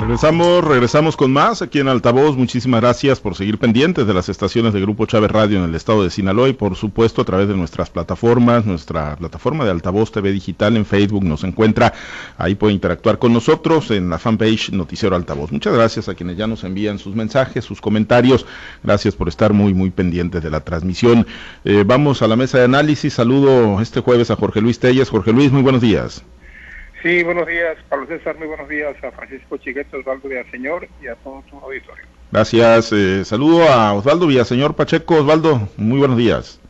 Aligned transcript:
Regresamos, 0.00 0.64
regresamos 0.64 1.16
con 1.16 1.32
más 1.32 1.60
aquí 1.60 1.80
en 1.80 1.88
Altavoz. 1.88 2.36
Muchísimas 2.36 2.80
gracias 2.80 3.18
por 3.20 3.34
seguir 3.34 3.58
pendientes 3.58 4.06
de 4.06 4.14
las 4.14 4.28
estaciones 4.28 4.72
de 4.72 4.80
Grupo 4.80 5.06
Chávez 5.06 5.30
Radio 5.30 5.58
en 5.58 5.64
el 5.64 5.74
estado 5.74 6.04
de 6.04 6.10
Sinaloa 6.10 6.48
y 6.48 6.52
por 6.52 6.76
supuesto 6.76 7.22
a 7.22 7.24
través 7.24 7.48
de 7.48 7.56
nuestras 7.56 7.90
plataformas, 7.90 8.64
nuestra 8.64 9.16
plataforma 9.16 9.64
de 9.64 9.72
Altavoz 9.72 10.12
TV 10.12 10.30
Digital 10.30 10.76
en 10.76 10.86
Facebook 10.86 11.24
nos 11.24 11.42
encuentra. 11.42 11.92
Ahí 12.36 12.54
puede 12.54 12.74
interactuar 12.74 13.18
con 13.18 13.32
nosotros 13.32 13.90
en 13.90 14.08
la 14.08 14.18
fanpage 14.18 14.70
Noticiero 14.70 15.16
Altavoz. 15.16 15.50
Muchas 15.50 15.74
gracias 15.74 16.08
a 16.08 16.14
quienes 16.14 16.36
ya 16.36 16.46
nos 16.46 16.62
envían 16.62 17.00
sus 17.00 17.16
mensajes, 17.16 17.64
sus 17.64 17.80
comentarios. 17.80 18.46
Gracias 18.84 19.16
por 19.16 19.28
estar 19.28 19.52
muy, 19.52 19.74
muy 19.74 19.90
pendientes 19.90 20.42
de 20.42 20.50
la 20.50 20.60
transmisión. 20.60 21.26
Eh, 21.64 21.82
vamos 21.84 22.22
a 22.22 22.28
la 22.28 22.36
mesa 22.36 22.58
de 22.58 22.64
análisis. 22.64 23.14
Saludo 23.14 23.80
este 23.80 24.00
jueves 24.00 24.30
a 24.30 24.36
Jorge 24.36 24.60
Luis 24.60 24.78
Telles. 24.78 25.10
Jorge 25.10 25.32
Luis, 25.32 25.50
muy 25.50 25.62
buenos 25.62 25.82
días. 25.82 26.22
Sí, 27.02 27.22
buenos 27.22 27.46
días, 27.46 27.76
Pablo 27.88 28.06
César, 28.08 28.36
muy 28.38 28.48
buenos 28.48 28.68
días 28.68 28.96
a 29.04 29.12
Francisco 29.12 29.56
Chiquete, 29.56 29.96
Osvaldo 29.96 30.28
Villaseñor 30.28 30.88
y 31.00 31.06
a 31.06 31.14
todo 31.14 31.44
tu 31.48 31.56
auditorio. 31.58 32.04
Gracias, 32.32 32.92
eh, 32.92 33.24
saludo 33.24 33.62
a 33.68 33.92
Osvaldo 33.94 34.26
Villaseñor 34.26 34.74
Pacheco. 34.74 35.14
Osvaldo, 35.14 35.68
muy 35.76 35.98
buenos 36.00 36.16
días. 36.16 36.60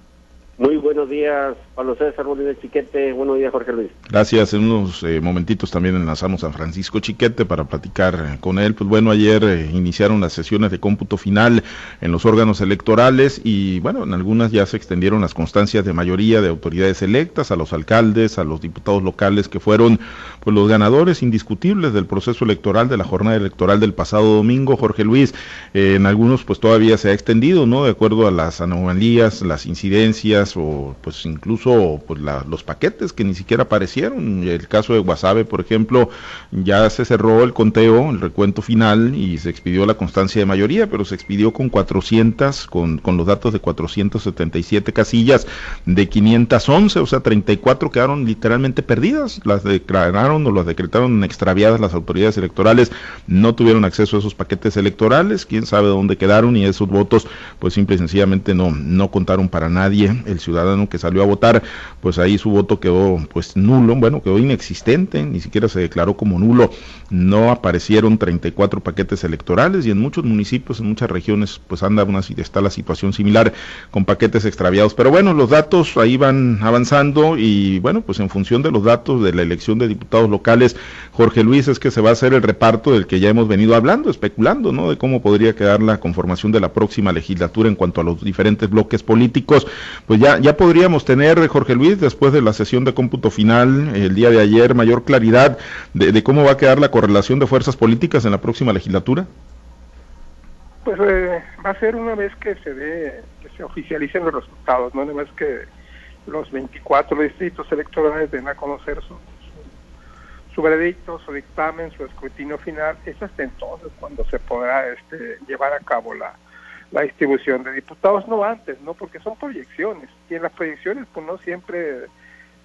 Muy 0.58 0.76
buenos 0.76 1.08
días, 1.08 1.54
Pablo 1.76 1.94
César, 1.94 2.26
días, 2.36 2.56
Chiquete, 2.60 3.12
buenos 3.12 3.38
días, 3.38 3.52
Jorge 3.52 3.72
Luis. 3.72 3.90
Gracias, 4.10 4.54
en 4.54 4.64
unos 4.64 5.04
eh, 5.04 5.20
momentitos 5.20 5.70
también 5.70 5.94
enlazamos 5.94 6.42
a 6.42 6.50
Francisco 6.50 6.98
Chiquete 6.98 7.44
para 7.44 7.62
platicar 7.62 8.14
eh, 8.16 8.38
con 8.40 8.58
él. 8.58 8.74
Pues 8.74 8.90
bueno, 8.90 9.12
ayer 9.12 9.44
eh, 9.44 9.70
iniciaron 9.72 10.20
las 10.20 10.32
sesiones 10.32 10.72
de 10.72 10.80
cómputo 10.80 11.16
final 11.16 11.62
en 12.00 12.10
los 12.10 12.26
órganos 12.26 12.60
electorales 12.60 13.40
y 13.44 13.78
bueno, 13.78 14.02
en 14.02 14.12
algunas 14.12 14.50
ya 14.50 14.66
se 14.66 14.76
extendieron 14.76 15.20
las 15.20 15.32
constancias 15.32 15.84
de 15.84 15.92
mayoría 15.92 16.40
de 16.40 16.48
autoridades 16.48 17.02
electas, 17.02 17.52
a 17.52 17.56
los 17.56 17.72
alcaldes, 17.72 18.40
a 18.40 18.42
los 18.42 18.60
diputados 18.60 19.04
locales 19.04 19.48
que 19.48 19.60
fueron 19.60 20.00
pues 20.40 20.56
los 20.56 20.68
ganadores 20.68 21.22
indiscutibles 21.22 21.92
del 21.92 22.06
proceso 22.06 22.44
electoral, 22.44 22.88
de 22.88 22.96
la 22.96 23.04
jornada 23.04 23.36
electoral 23.36 23.78
del 23.78 23.94
pasado 23.94 24.34
domingo, 24.34 24.76
Jorge 24.76 25.04
Luis. 25.04 25.32
en 25.72 26.04
algunos 26.04 26.42
pues 26.42 26.58
todavía 26.58 26.98
se 26.98 27.10
ha 27.10 27.12
extendido, 27.12 27.64
¿no? 27.64 27.84
De 27.84 27.92
acuerdo 27.92 28.26
a 28.26 28.32
las 28.32 28.60
anomalías, 28.60 29.42
las 29.42 29.64
incidencias, 29.64 30.47
o 30.56 30.96
pues 31.02 31.24
incluso 31.26 32.02
pues 32.06 32.20
los 32.20 32.62
paquetes 32.62 33.12
que 33.12 33.24
ni 33.24 33.34
siquiera 33.34 33.64
aparecieron. 33.64 34.46
El 34.46 34.68
caso 34.68 34.92
de 34.92 35.00
Guasave, 35.00 35.44
por 35.44 35.60
ejemplo, 35.60 36.10
ya 36.50 36.88
se 36.90 37.04
cerró 37.04 37.44
el 37.44 37.52
conteo, 37.52 38.10
el 38.10 38.20
recuento 38.20 38.62
final 38.62 39.14
y 39.14 39.38
se 39.38 39.50
expidió 39.50 39.86
la 39.86 39.94
constancia 39.94 40.40
de 40.40 40.46
mayoría, 40.46 40.88
pero 40.88 41.04
se 41.04 41.14
expidió 41.14 41.52
con 41.52 41.68
400, 41.68 42.66
con, 42.66 42.98
con 42.98 43.16
los 43.16 43.26
datos 43.26 43.52
de 43.52 43.60
477 43.60 44.92
casillas 44.92 45.46
de 45.86 46.08
511, 46.08 46.98
o 47.00 47.06
sea, 47.06 47.20
34 47.20 47.90
quedaron 47.90 48.24
literalmente 48.24 48.82
perdidas, 48.82 49.40
las 49.44 49.64
declararon 49.64 50.46
o 50.46 50.52
las 50.52 50.66
decretaron 50.66 51.24
extraviadas 51.24 51.80
las 51.80 51.94
autoridades 51.94 52.38
electorales, 52.38 52.90
no 53.26 53.54
tuvieron 53.54 53.84
acceso 53.84 54.16
a 54.16 54.20
esos 54.20 54.34
paquetes 54.34 54.76
electorales, 54.76 55.46
quién 55.46 55.66
sabe 55.66 55.88
dónde 55.88 56.16
quedaron 56.16 56.56
y 56.56 56.64
esos 56.64 56.88
votos 56.88 57.26
pues 57.58 57.74
simple 57.74 57.96
y 57.96 57.98
sencillamente 57.98 58.54
no, 58.54 58.70
no 58.70 59.10
contaron 59.10 59.48
para 59.48 59.68
nadie 59.68 60.22
ciudadano 60.38 60.88
que 60.88 60.98
salió 60.98 61.22
a 61.22 61.26
votar, 61.26 61.62
pues 62.00 62.18
ahí 62.18 62.38
su 62.38 62.50
voto 62.50 62.80
quedó 62.80 63.18
pues 63.32 63.56
nulo, 63.56 63.94
bueno, 63.96 64.22
quedó 64.22 64.38
inexistente, 64.38 65.22
ni 65.22 65.40
siquiera 65.40 65.68
se 65.68 65.80
declaró 65.80 66.16
como 66.16 66.38
nulo, 66.38 66.70
no 67.10 67.50
aparecieron 67.50 68.18
34 68.18 68.80
paquetes 68.80 69.24
electorales 69.24 69.86
y 69.86 69.90
en 69.90 69.98
muchos 70.00 70.24
municipios, 70.24 70.80
en 70.80 70.86
muchas 70.86 71.10
regiones, 71.10 71.60
pues 71.66 71.82
anda 71.82 72.04
una, 72.04 72.20
está 72.36 72.60
la 72.60 72.70
situación 72.70 73.12
similar 73.12 73.52
con 73.90 74.04
paquetes 74.04 74.44
extraviados. 74.44 74.94
Pero 74.94 75.10
bueno, 75.10 75.34
los 75.34 75.50
datos 75.50 75.96
ahí 75.96 76.16
van 76.16 76.58
avanzando 76.62 77.36
y 77.36 77.78
bueno, 77.80 78.02
pues 78.02 78.20
en 78.20 78.28
función 78.28 78.62
de 78.62 78.70
los 78.70 78.84
datos 78.84 79.22
de 79.22 79.32
la 79.32 79.42
elección 79.42 79.78
de 79.78 79.88
diputados 79.88 80.28
locales, 80.28 80.76
Jorge 81.12 81.42
Luis, 81.42 81.68
es 81.68 81.78
que 81.78 81.90
se 81.90 82.00
va 82.00 82.10
a 82.10 82.12
hacer 82.12 82.34
el 82.34 82.42
reparto 82.42 82.92
del 82.92 83.06
que 83.06 83.20
ya 83.20 83.28
hemos 83.28 83.48
venido 83.48 83.74
hablando, 83.74 84.10
especulando, 84.10 84.72
¿no? 84.72 84.90
De 84.90 84.98
cómo 84.98 85.22
podría 85.22 85.54
quedar 85.54 85.82
la 85.82 86.00
conformación 86.00 86.52
de 86.52 86.60
la 86.60 86.72
próxima 86.72 87.12
legislatura 87.12 87.68
en 87.68 87.74
cuanto 87.74 88.00
a 88.00 88.04
los 88.04 88.22
diferentes 88.22 88.68
bloques 88.68 89.02
políticos. 89.02 89.66
Pues 90.06 90.20
ya 90.20 90.27
ya, 90.36 90.56
podríamos 90.56 91.04
tener, 91.04 91.46
Jorge 91.48 91.74
Luis, 91.74 92.00
después 92.00 92.32
de 92.32 92.42
la 92.42 92.52
sesión 92.52 92.84
de 92.84 92.94
cómputo 92.94 93.30
final 93.30 93.94
el 93.96 94.14
día 94.14 94.30
de 94.30 94.40
ayer, 94.40 94.74
mayor 94.74 95.04
claridad 95.04 95.58
de, 95.94 96.22
cómo 96.22 96.44
va 96.44 96.52
a 96.52 96.56
quedar 96.56 96.78
la 96.78 96.90
correlación 96.90 97.38
de 97.38 97.46
fuerzas 97.46 97.76
políticas 97.76 98.24
en 98.24 98.32
la 98.32 98.40
próxima 98.40 98.72
legislatura? 98.72 99.26
Pues 100.84 100.98
eh, 101.00 101.42
va 101.64 101.70
a 101.70 101.80
ser 101.80 101.96
una 101.96 102.14
vez 102.14 102.34
que 102.36 102.54
se 102.56 102.74
dé, 102.74 103.22
que 103.42 103.48
se 103.56 103.62
oficialicen 103.62 104.24
los 104.24 104.34
resultados, 104.34 104.94
no 104.94 105.02
una 105.02 105.12
vez 105.14 105.28
que 105.36 105.62
los 106.26 106.50
24 106.50 107.20
distritos 107.22 107.70
electorales 107.72 108.30
den 108.30 108.48
a 108.48 108.54
conocer 108.54 109.00
su, 109.02 109.16
su, 110.54 110.62
veredicto, 110.62 111.18
su 111.20 111.32
dictamen, 111.32 111.90
su 111.92 112.04
escrutinio 112.04 112.58
final, 112.58 112.96
es 113.06 113.20
hasta 113.22 113.42
entonces 113.42 113.88
cuando 113.98 114.24
se 114.26 114.38
podrá 114.38 114.88
este, 114.88 115.38
llevar 115.46 115.72
a 115.72 115.80
cabo 115.80 116.14
la, 116.14 116.34
la 116.90 117.02
distribución 117.02 117.62
de 117.64 117.72
diputados, 117.72 118.26
no 118.28 118.42
antes, 118.42 118.80
¿no? 118.80 118.94
Porque 118.94 119.20
son 119.20 119.36
proyecciones 119.36 120.08
y 120.30 120.34
en 120.34 120.42
las 120.42 120.52
proyecciones 120.52 121.06
pues 121.12 121.26
no 121.26 121.38
siempre 121.38 122.06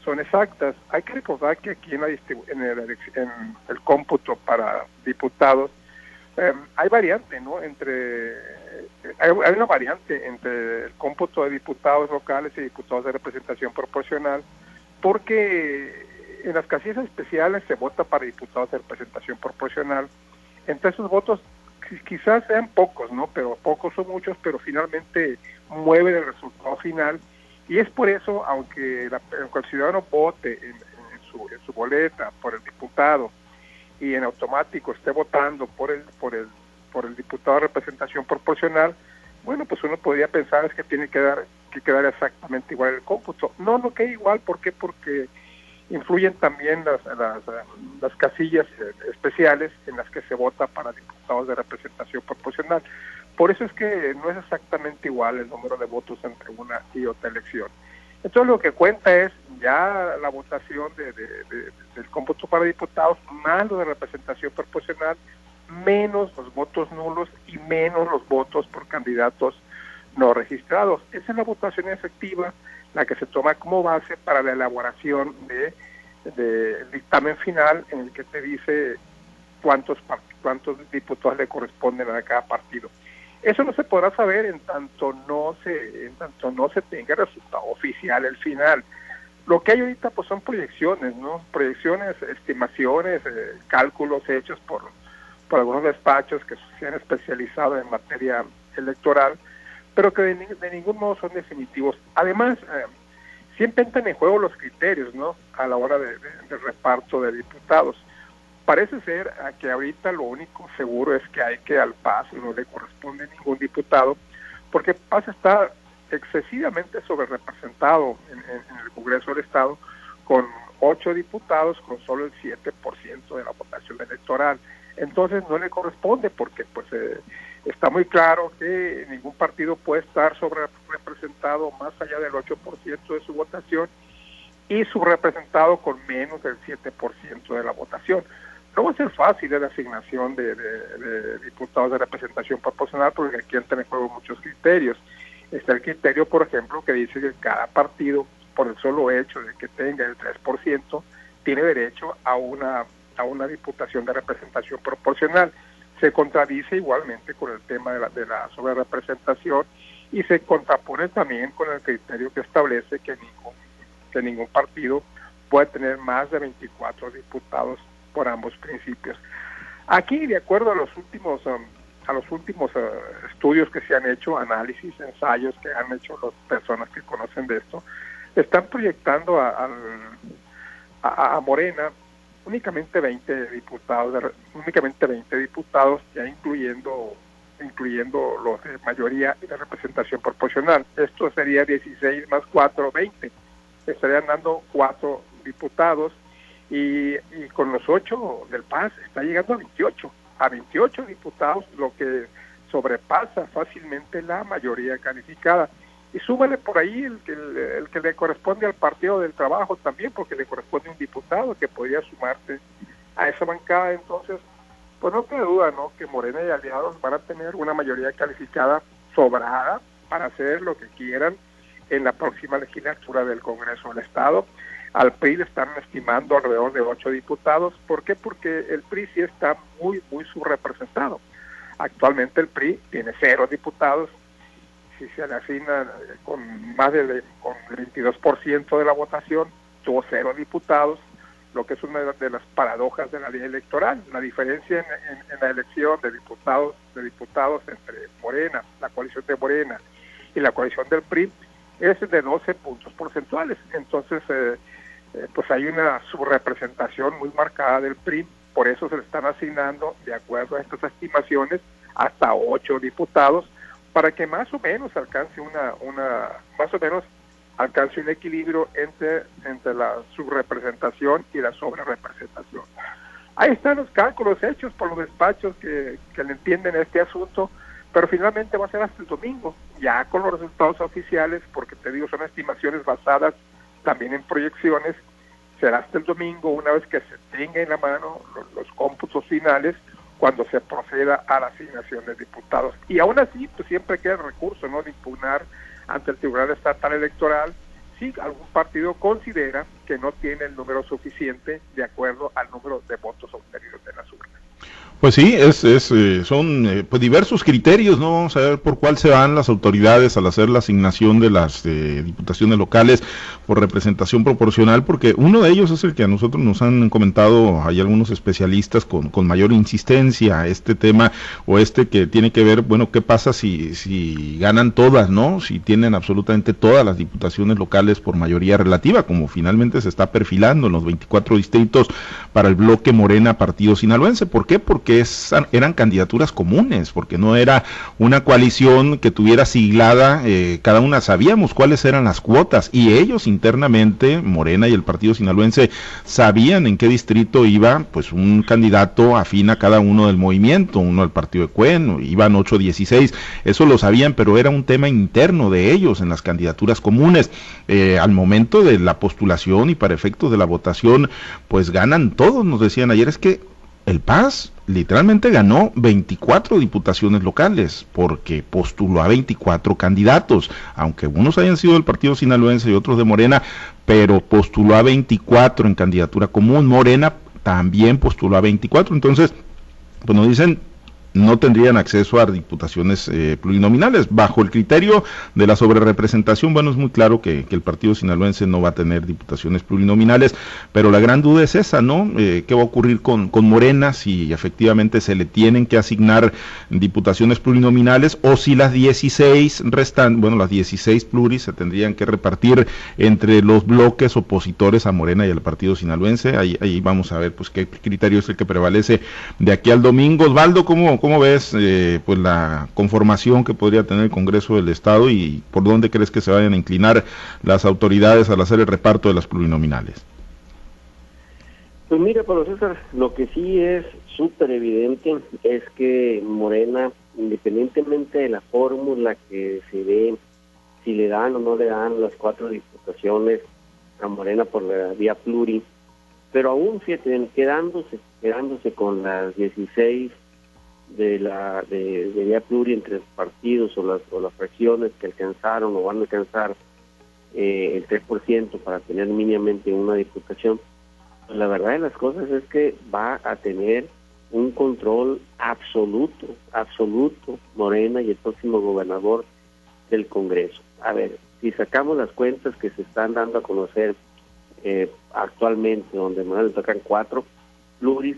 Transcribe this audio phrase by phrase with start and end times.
[0.04, 0.76] son exactas.
[0.90, 5.72] Hay que recordar que aquí en, la en, el, en el cómputo para diputados
[6.38, 7.62] em, hay variante, ¿no?
[7.62, 8.34] Entre
[9.20, 14.42] hay, hay, una variante entre el cómputo de diputados locales y diputados de representación proporcional,
[15.02, 16.06] porque
[16.44, 20.08] en las casillas especiales se vota para diputados de representación proporcional.
[20.68, 21.42] Entre esos votos
[22.06, 23.30] quizás sean pocos, ¿no?
[23.34, 25.38] Pero pocos son muchos, pero finalmente
[25.70, 27.20] mueven el resultado final.
[27.68, 30.76] Y es por eso, aunque, la, el ciudadano vote en,
[31.32, 33.32] su, en su boleta por el diputado
[34.00, 36.48] y en automático esté votando por el, por el,
[36.92, 38.96] por el diputado de representación proporcional,
[39.44, 43.02] bueno, pues uno podría pensar es que tiene que dar que quedar exactamente igual el
[43.02, 43.52] cómputo.
[43.58, 44.72] No, no que igual, ¿por qué?
[44.72, 45.28] Porque
[45.90, 47.02] influyen también las,
[48.02, 52.82] las, casillas eh, especiales en las que se vota para diputados de representación proporcional.
[53.36, 57.06] Por eso es que no es exactamente igual el número de votos entre una y
[57.06, 57.68] otra elección.
[58.24, 63.78] Entonces lo que cuenta es ya la votación de, del cómputo para diputados más lo
[63.78, 65.18] de representación proporcional,
[65.86, 69.62] menos los votos nulos y menos los votos por candidatos
[70.16, 71.02] no registrados.
[71.12, 72.54] Esa es la votación efectiva
[72.94, 75.74] la que se toma como base para la elaboración de,
[76.92, 78.96] dictamen final en el que te dice
[79.62, 79.98] cuántos
[80.42, 82.90] cuántos diputados le corresponden a cada partido.
[83.42, 87.64] Eso no se podrá saber en tanto no se en tanto no se tenga resultado
[87.66, 88.84] oficial el final.
[89.48, 91.44] Lo que hay ahorita pues son proyecciones, ¿no?
[91.52, 94.84] Proyecciones, estimaciones, eh, cálculos hechos por,
[95.50, 98.46] por algunos despachos que se han especializado en materia
[98.78, 99.38] electoral
[99.96, 101.98] pero que de, ningún modo son definitivos.
[102.16, 102.86] Además, eh,
[103.58, 105.36] siempre entran en juego los criterios, ¿no?
[105.58, 107.96] A la hora de, del reparto de diputados.
[108.66, 112.66] Parece ser que ahorita lo único seguro es que hay que al PAS no le
[112.66, 114.16] corresponde ningún diputado,
[114.72, 115.72] porque PAS está
[116.12, 119.78] excesivamente sobre representado en, el Congreso del Estado
[120.24, 120.46] con
[120.80, 124.60] ocho diputados con solo el 7% de la votación electoral.
[124.96, 127.20] Entonces no le corresponde porque pues eh,
[127.66, 133.26] está muy claro que ningún partido puede estar sobre representado más allá del 8% de
[133.26, 133.90] su votación
[134.70, 138.24] y subrepresentado con menos del 7% de la votación.
[138.76, 140.56] no va a ser fácil la asignación de,
[141.40, 144.98] diputados de representación proporcional porque aquí entran en juego muchos criterios.
[145.52, 148.26] Está el criterio, por ejemplo, que dice que cada partido,
[148.56, 151.04] por el solo hecho de que tenga el 3%,
[151.44, 152.86] tiene derecho a una,
[153.18, 155.52] a una diputación de representación proporcional.
[156.00, 159.66] Se contradice igualmente con el tema de la, de la sobrerepresentación
[160.12, 163.54] y se contrapone también con el criterio que establece que ningún,
[164.12, 165.04] que ningún partido
[165.50, 167.80] puede tener más de 24 diputados
[168.14, 169.18] por ambos principios.
[169.88, 171.64] Aquí, de acuerdo a los últimos um,
[172.08, 176.34] a los últimos uh, estudios que se han hecho, análisis, ensayos que han hecho las
[176.48, 177.84] personas que conocen de esto,
[178.36, 179.70] están proyectando a,
[181.02, 181.92] a, Morena
[182.46, 187.16] únicamente 20 diputados, únicamente 20 diputados, ya incluyendo
[187.62, 190.86] incluyendo los de mayoría y de representación proporcional.
[190.98, 193.32] Esto sería 16 más 4, 20.
[193.88, 196.12] Estarían dando 4 diputados
[196.70, 197.18] y,
[197.54, 202.26] con los 8 del PAS está llegando a 28, a 28 diputados, lo que
[202.72, 205.70] sobrepasa fácilmente la mayoría calificada.
[206.14, 210.12] Y súmale por ahí el que, el, que le corresponde al Partido del Trabajo también,
[210.12, 212.60] porque le corresponde un diputado que podría sumarse
[213.16, 213.94] a esa bancada.
[213.94, 214.40] Entonces,
[215.00, 215.92] pues no queda duda, ¿no?
[215.98, 218.84] Que Morena y aliados van a tener una mayoría calificada
[219.16, 221.36] sobrada para hacer lo que quieran
[221.90, 224.46] en la próxima legislatura del Congreso del Estado.
[224.94, 227.74] Al PRI le están estimando alrededor de ocho diputados.
[227.88, 228.16] ¿Por qué?
[228.16, 231.20] Porque el PRI sí está muy, muy subrepresentado.
[231.80, 234.10] Actualmente el PRI tiene cero diputados.
[235.16, 235.92] Se le asigna
[236.24, 239.50] con más de con el 22% de la votación,
[239.84, 241.00] tuvo cero diputados
[241.54, 245.50] lo que es una de las paradojas de la ley electoral, la diferencia en, la
[245.50, 249.80] elección de diputados, de diputados entre Morena, la coalición de Morena
[250.34, 251.32] y la coalición del PRI
[251.80, 253.58] es de 12 puntos porcentuales.
[253.74, 254.58] Entonces, eh,
[255.14, 259.96] eh, pues hay una subrepresentación muy marcada del PRI, por eso se le están asignando,
[260.06, 261.62] de acuerdo a estas estimaciones,
[261.96, 263.46] hasta 8 diputados
[263.94, 267.04] para que más o menos alcance una, una más o menos
[267.58, 272.64] alcance un equilibrio entre, entre la subrepresentación y la sobrerepresentación.
[273.36, 277.52] Ahí están los cálculos hechos por los despachos que, que le entienden este asunto,
[277.92, 281.92] pero finalmente va a ser hasta el domingo, ya con los resultados oficiales, porque te
[281.92, 283.36] digo, son estimaciones basadas
[283.84, 284.96] también en proyecciones,
[285.60, 289.26] será hasta el domingo, una vez que se tenga en la mano los, los cómputos
[289.26, 289.76] finales,
[290.24, 292.74] cuando se proceda a la asignación de diputados.
[292.88, 295.44] Y aún así, pues siempre queda el recurso, ¿no?, de impugnar
[295.86, 297.54] ante el Tribunal Estatal Electoral
[298.00, 302.96] si algún partido considera que no tiene el número suficiente de acuerdo al número de
[302.96, 304.43] votos obtenidos en las urnas.
[305.04, 308.14] Pues sí, es, es eh, son eh, pues diversos criterios, ¿no?
[308.14, 311.66] Vamos a ver por cuál se van las autoridades al hacer la asignación de las
[311.66, 313.04] eh, diputaciones locales
[313.46, 317.62] por representación proporcional, porque uno de ellos es el que a nosotros nos han comentado,
[317.64, 321.12] hay algunos especialistas con, con mayor insistencia, este tema
[321.46, 325.42] o este que tiene que ver, bueno, ¿qué pasa si, si ganan todas, ¿no?
[325.42, 330.68] Si tienen absolutamente todas las diputaciones locales por mayoría relativa, como finalmente se está perfilando
[330.68, 331.88] en los 24 distritos
[332.32, 334.26] para el bloque Morena Partido Sinaloense.
[334.28, 334.60] ¿Por qué?
[334.60, 334.93] Porque
[335.52, 337.64] eran candidaturas comunes, porque no era
[337.98, 343.28] una coalición que tuviera siglada, eh, cada una sabíamos cuáles eran las cuotas y ellos
[343.28, 345.70] internamente, Morena y el Partido Sinaloense,
[346.06, 351.02] sabían en qué distrito iba pues un candidato afín a cada uno del movimiento, uno
[351.02, 353.14] al Partido de Cuen, iban 8-16,
[353.46, 357.32] eso lo sabían, pero era un tema interno de ellos en las candidaturas comunes.
[357.68, 361.10] Eh, al momento de la postulación y para efectos de la votación,
[361.48, 363.40] pues ganan todos, nos decían ayer, es que
[363.86, 371.58] el PAS literalmente ganó 24 diputaciones locales porque postuló a 24 candidatos, aunque unos hayan
[371.58, 373.44] sido del Partido Sinaloense y otros de Morena,
[373.86, 376.66] pero postuló a 24 en candidatura común.
[376.66, 377.14] Morena
[377.44, 379.34] también postuló a 24, entonces,
[380.06, 380.60] pues nos dicen
[381.14, 384.08] no tendrían acceso a diputaciones eh, plurinominales.
[384.10, 385.04] Bajo el criterio
[385.36, 389.06] de la sobrerepresentación, bueno, es muy claro que, el partido sinaloense no va a tener
[389.06, 390.34] diputaciones plurinominales,
[390.72, 392.10] pero la gran duda es esa, ¿no?
[392.18, 396.34] Eh, ¿Qué va a ocurrir con, con Morena si efectivamente se le tienen que asignar
[396.72, 402.66] diputaciones plurinominales o si las 16 restan, bueno, las 16 pluris se tendrían que repartir
[402.98, 406.38] entre los bloques opositores a Morena y al partido sinaloense?
[406.38, 409.02] Ahí, ahí vamos a ver, pues, qué criterio es el que prevalece
[409.38, 410.26] de aquí al domingo.
[410.26, 415.10] Osvaldo, ¿cómo, ¿Cómo ves eh, pues la conformación que podría tener el Congreso del Estado
[415.10, 417.04] y por dónde crees que se vayan a inclinar
[417.44, 420.06] las autoridades al hacer el reparto de las plurinominales?
[421.90, 428.30] Pues mira, Pablo César, lo que sí es súper evidente es que Morena, independientemente de
[428.30, 430.16] la fórmula que se ve,
[430.86, 433.42] si le dan o no le dan las cuatro diputaciones
[434.02, 435.64] a Morena por la vía pluri,
[436.32, 440.14] pero aún fíjate, quedándose quedándose con las 16
[440.98, 445.08] de la de, de vía pluri entre los partidos o las, o las fracciones que
[445.08, 446.56] alcanzaron o van a alcanzar
[447.34, 450.60] eh, el 3% para tener mínimamente una diputación,
[451.26, 453.88] pues la verdad de las cosas es que va a tener
[454.32, 459.26] un control absoluto, absoluto, Morena y el próximo gobernador
[459.90, 460.62] del Congreso.
[460.82, 463.96] A ver, si sacamos las cuentas que se están dando a conocer
[464.64, 467.26] eh, actualmente, donde Morena le tocan cuatro,
[467.80, 468.18] pluris,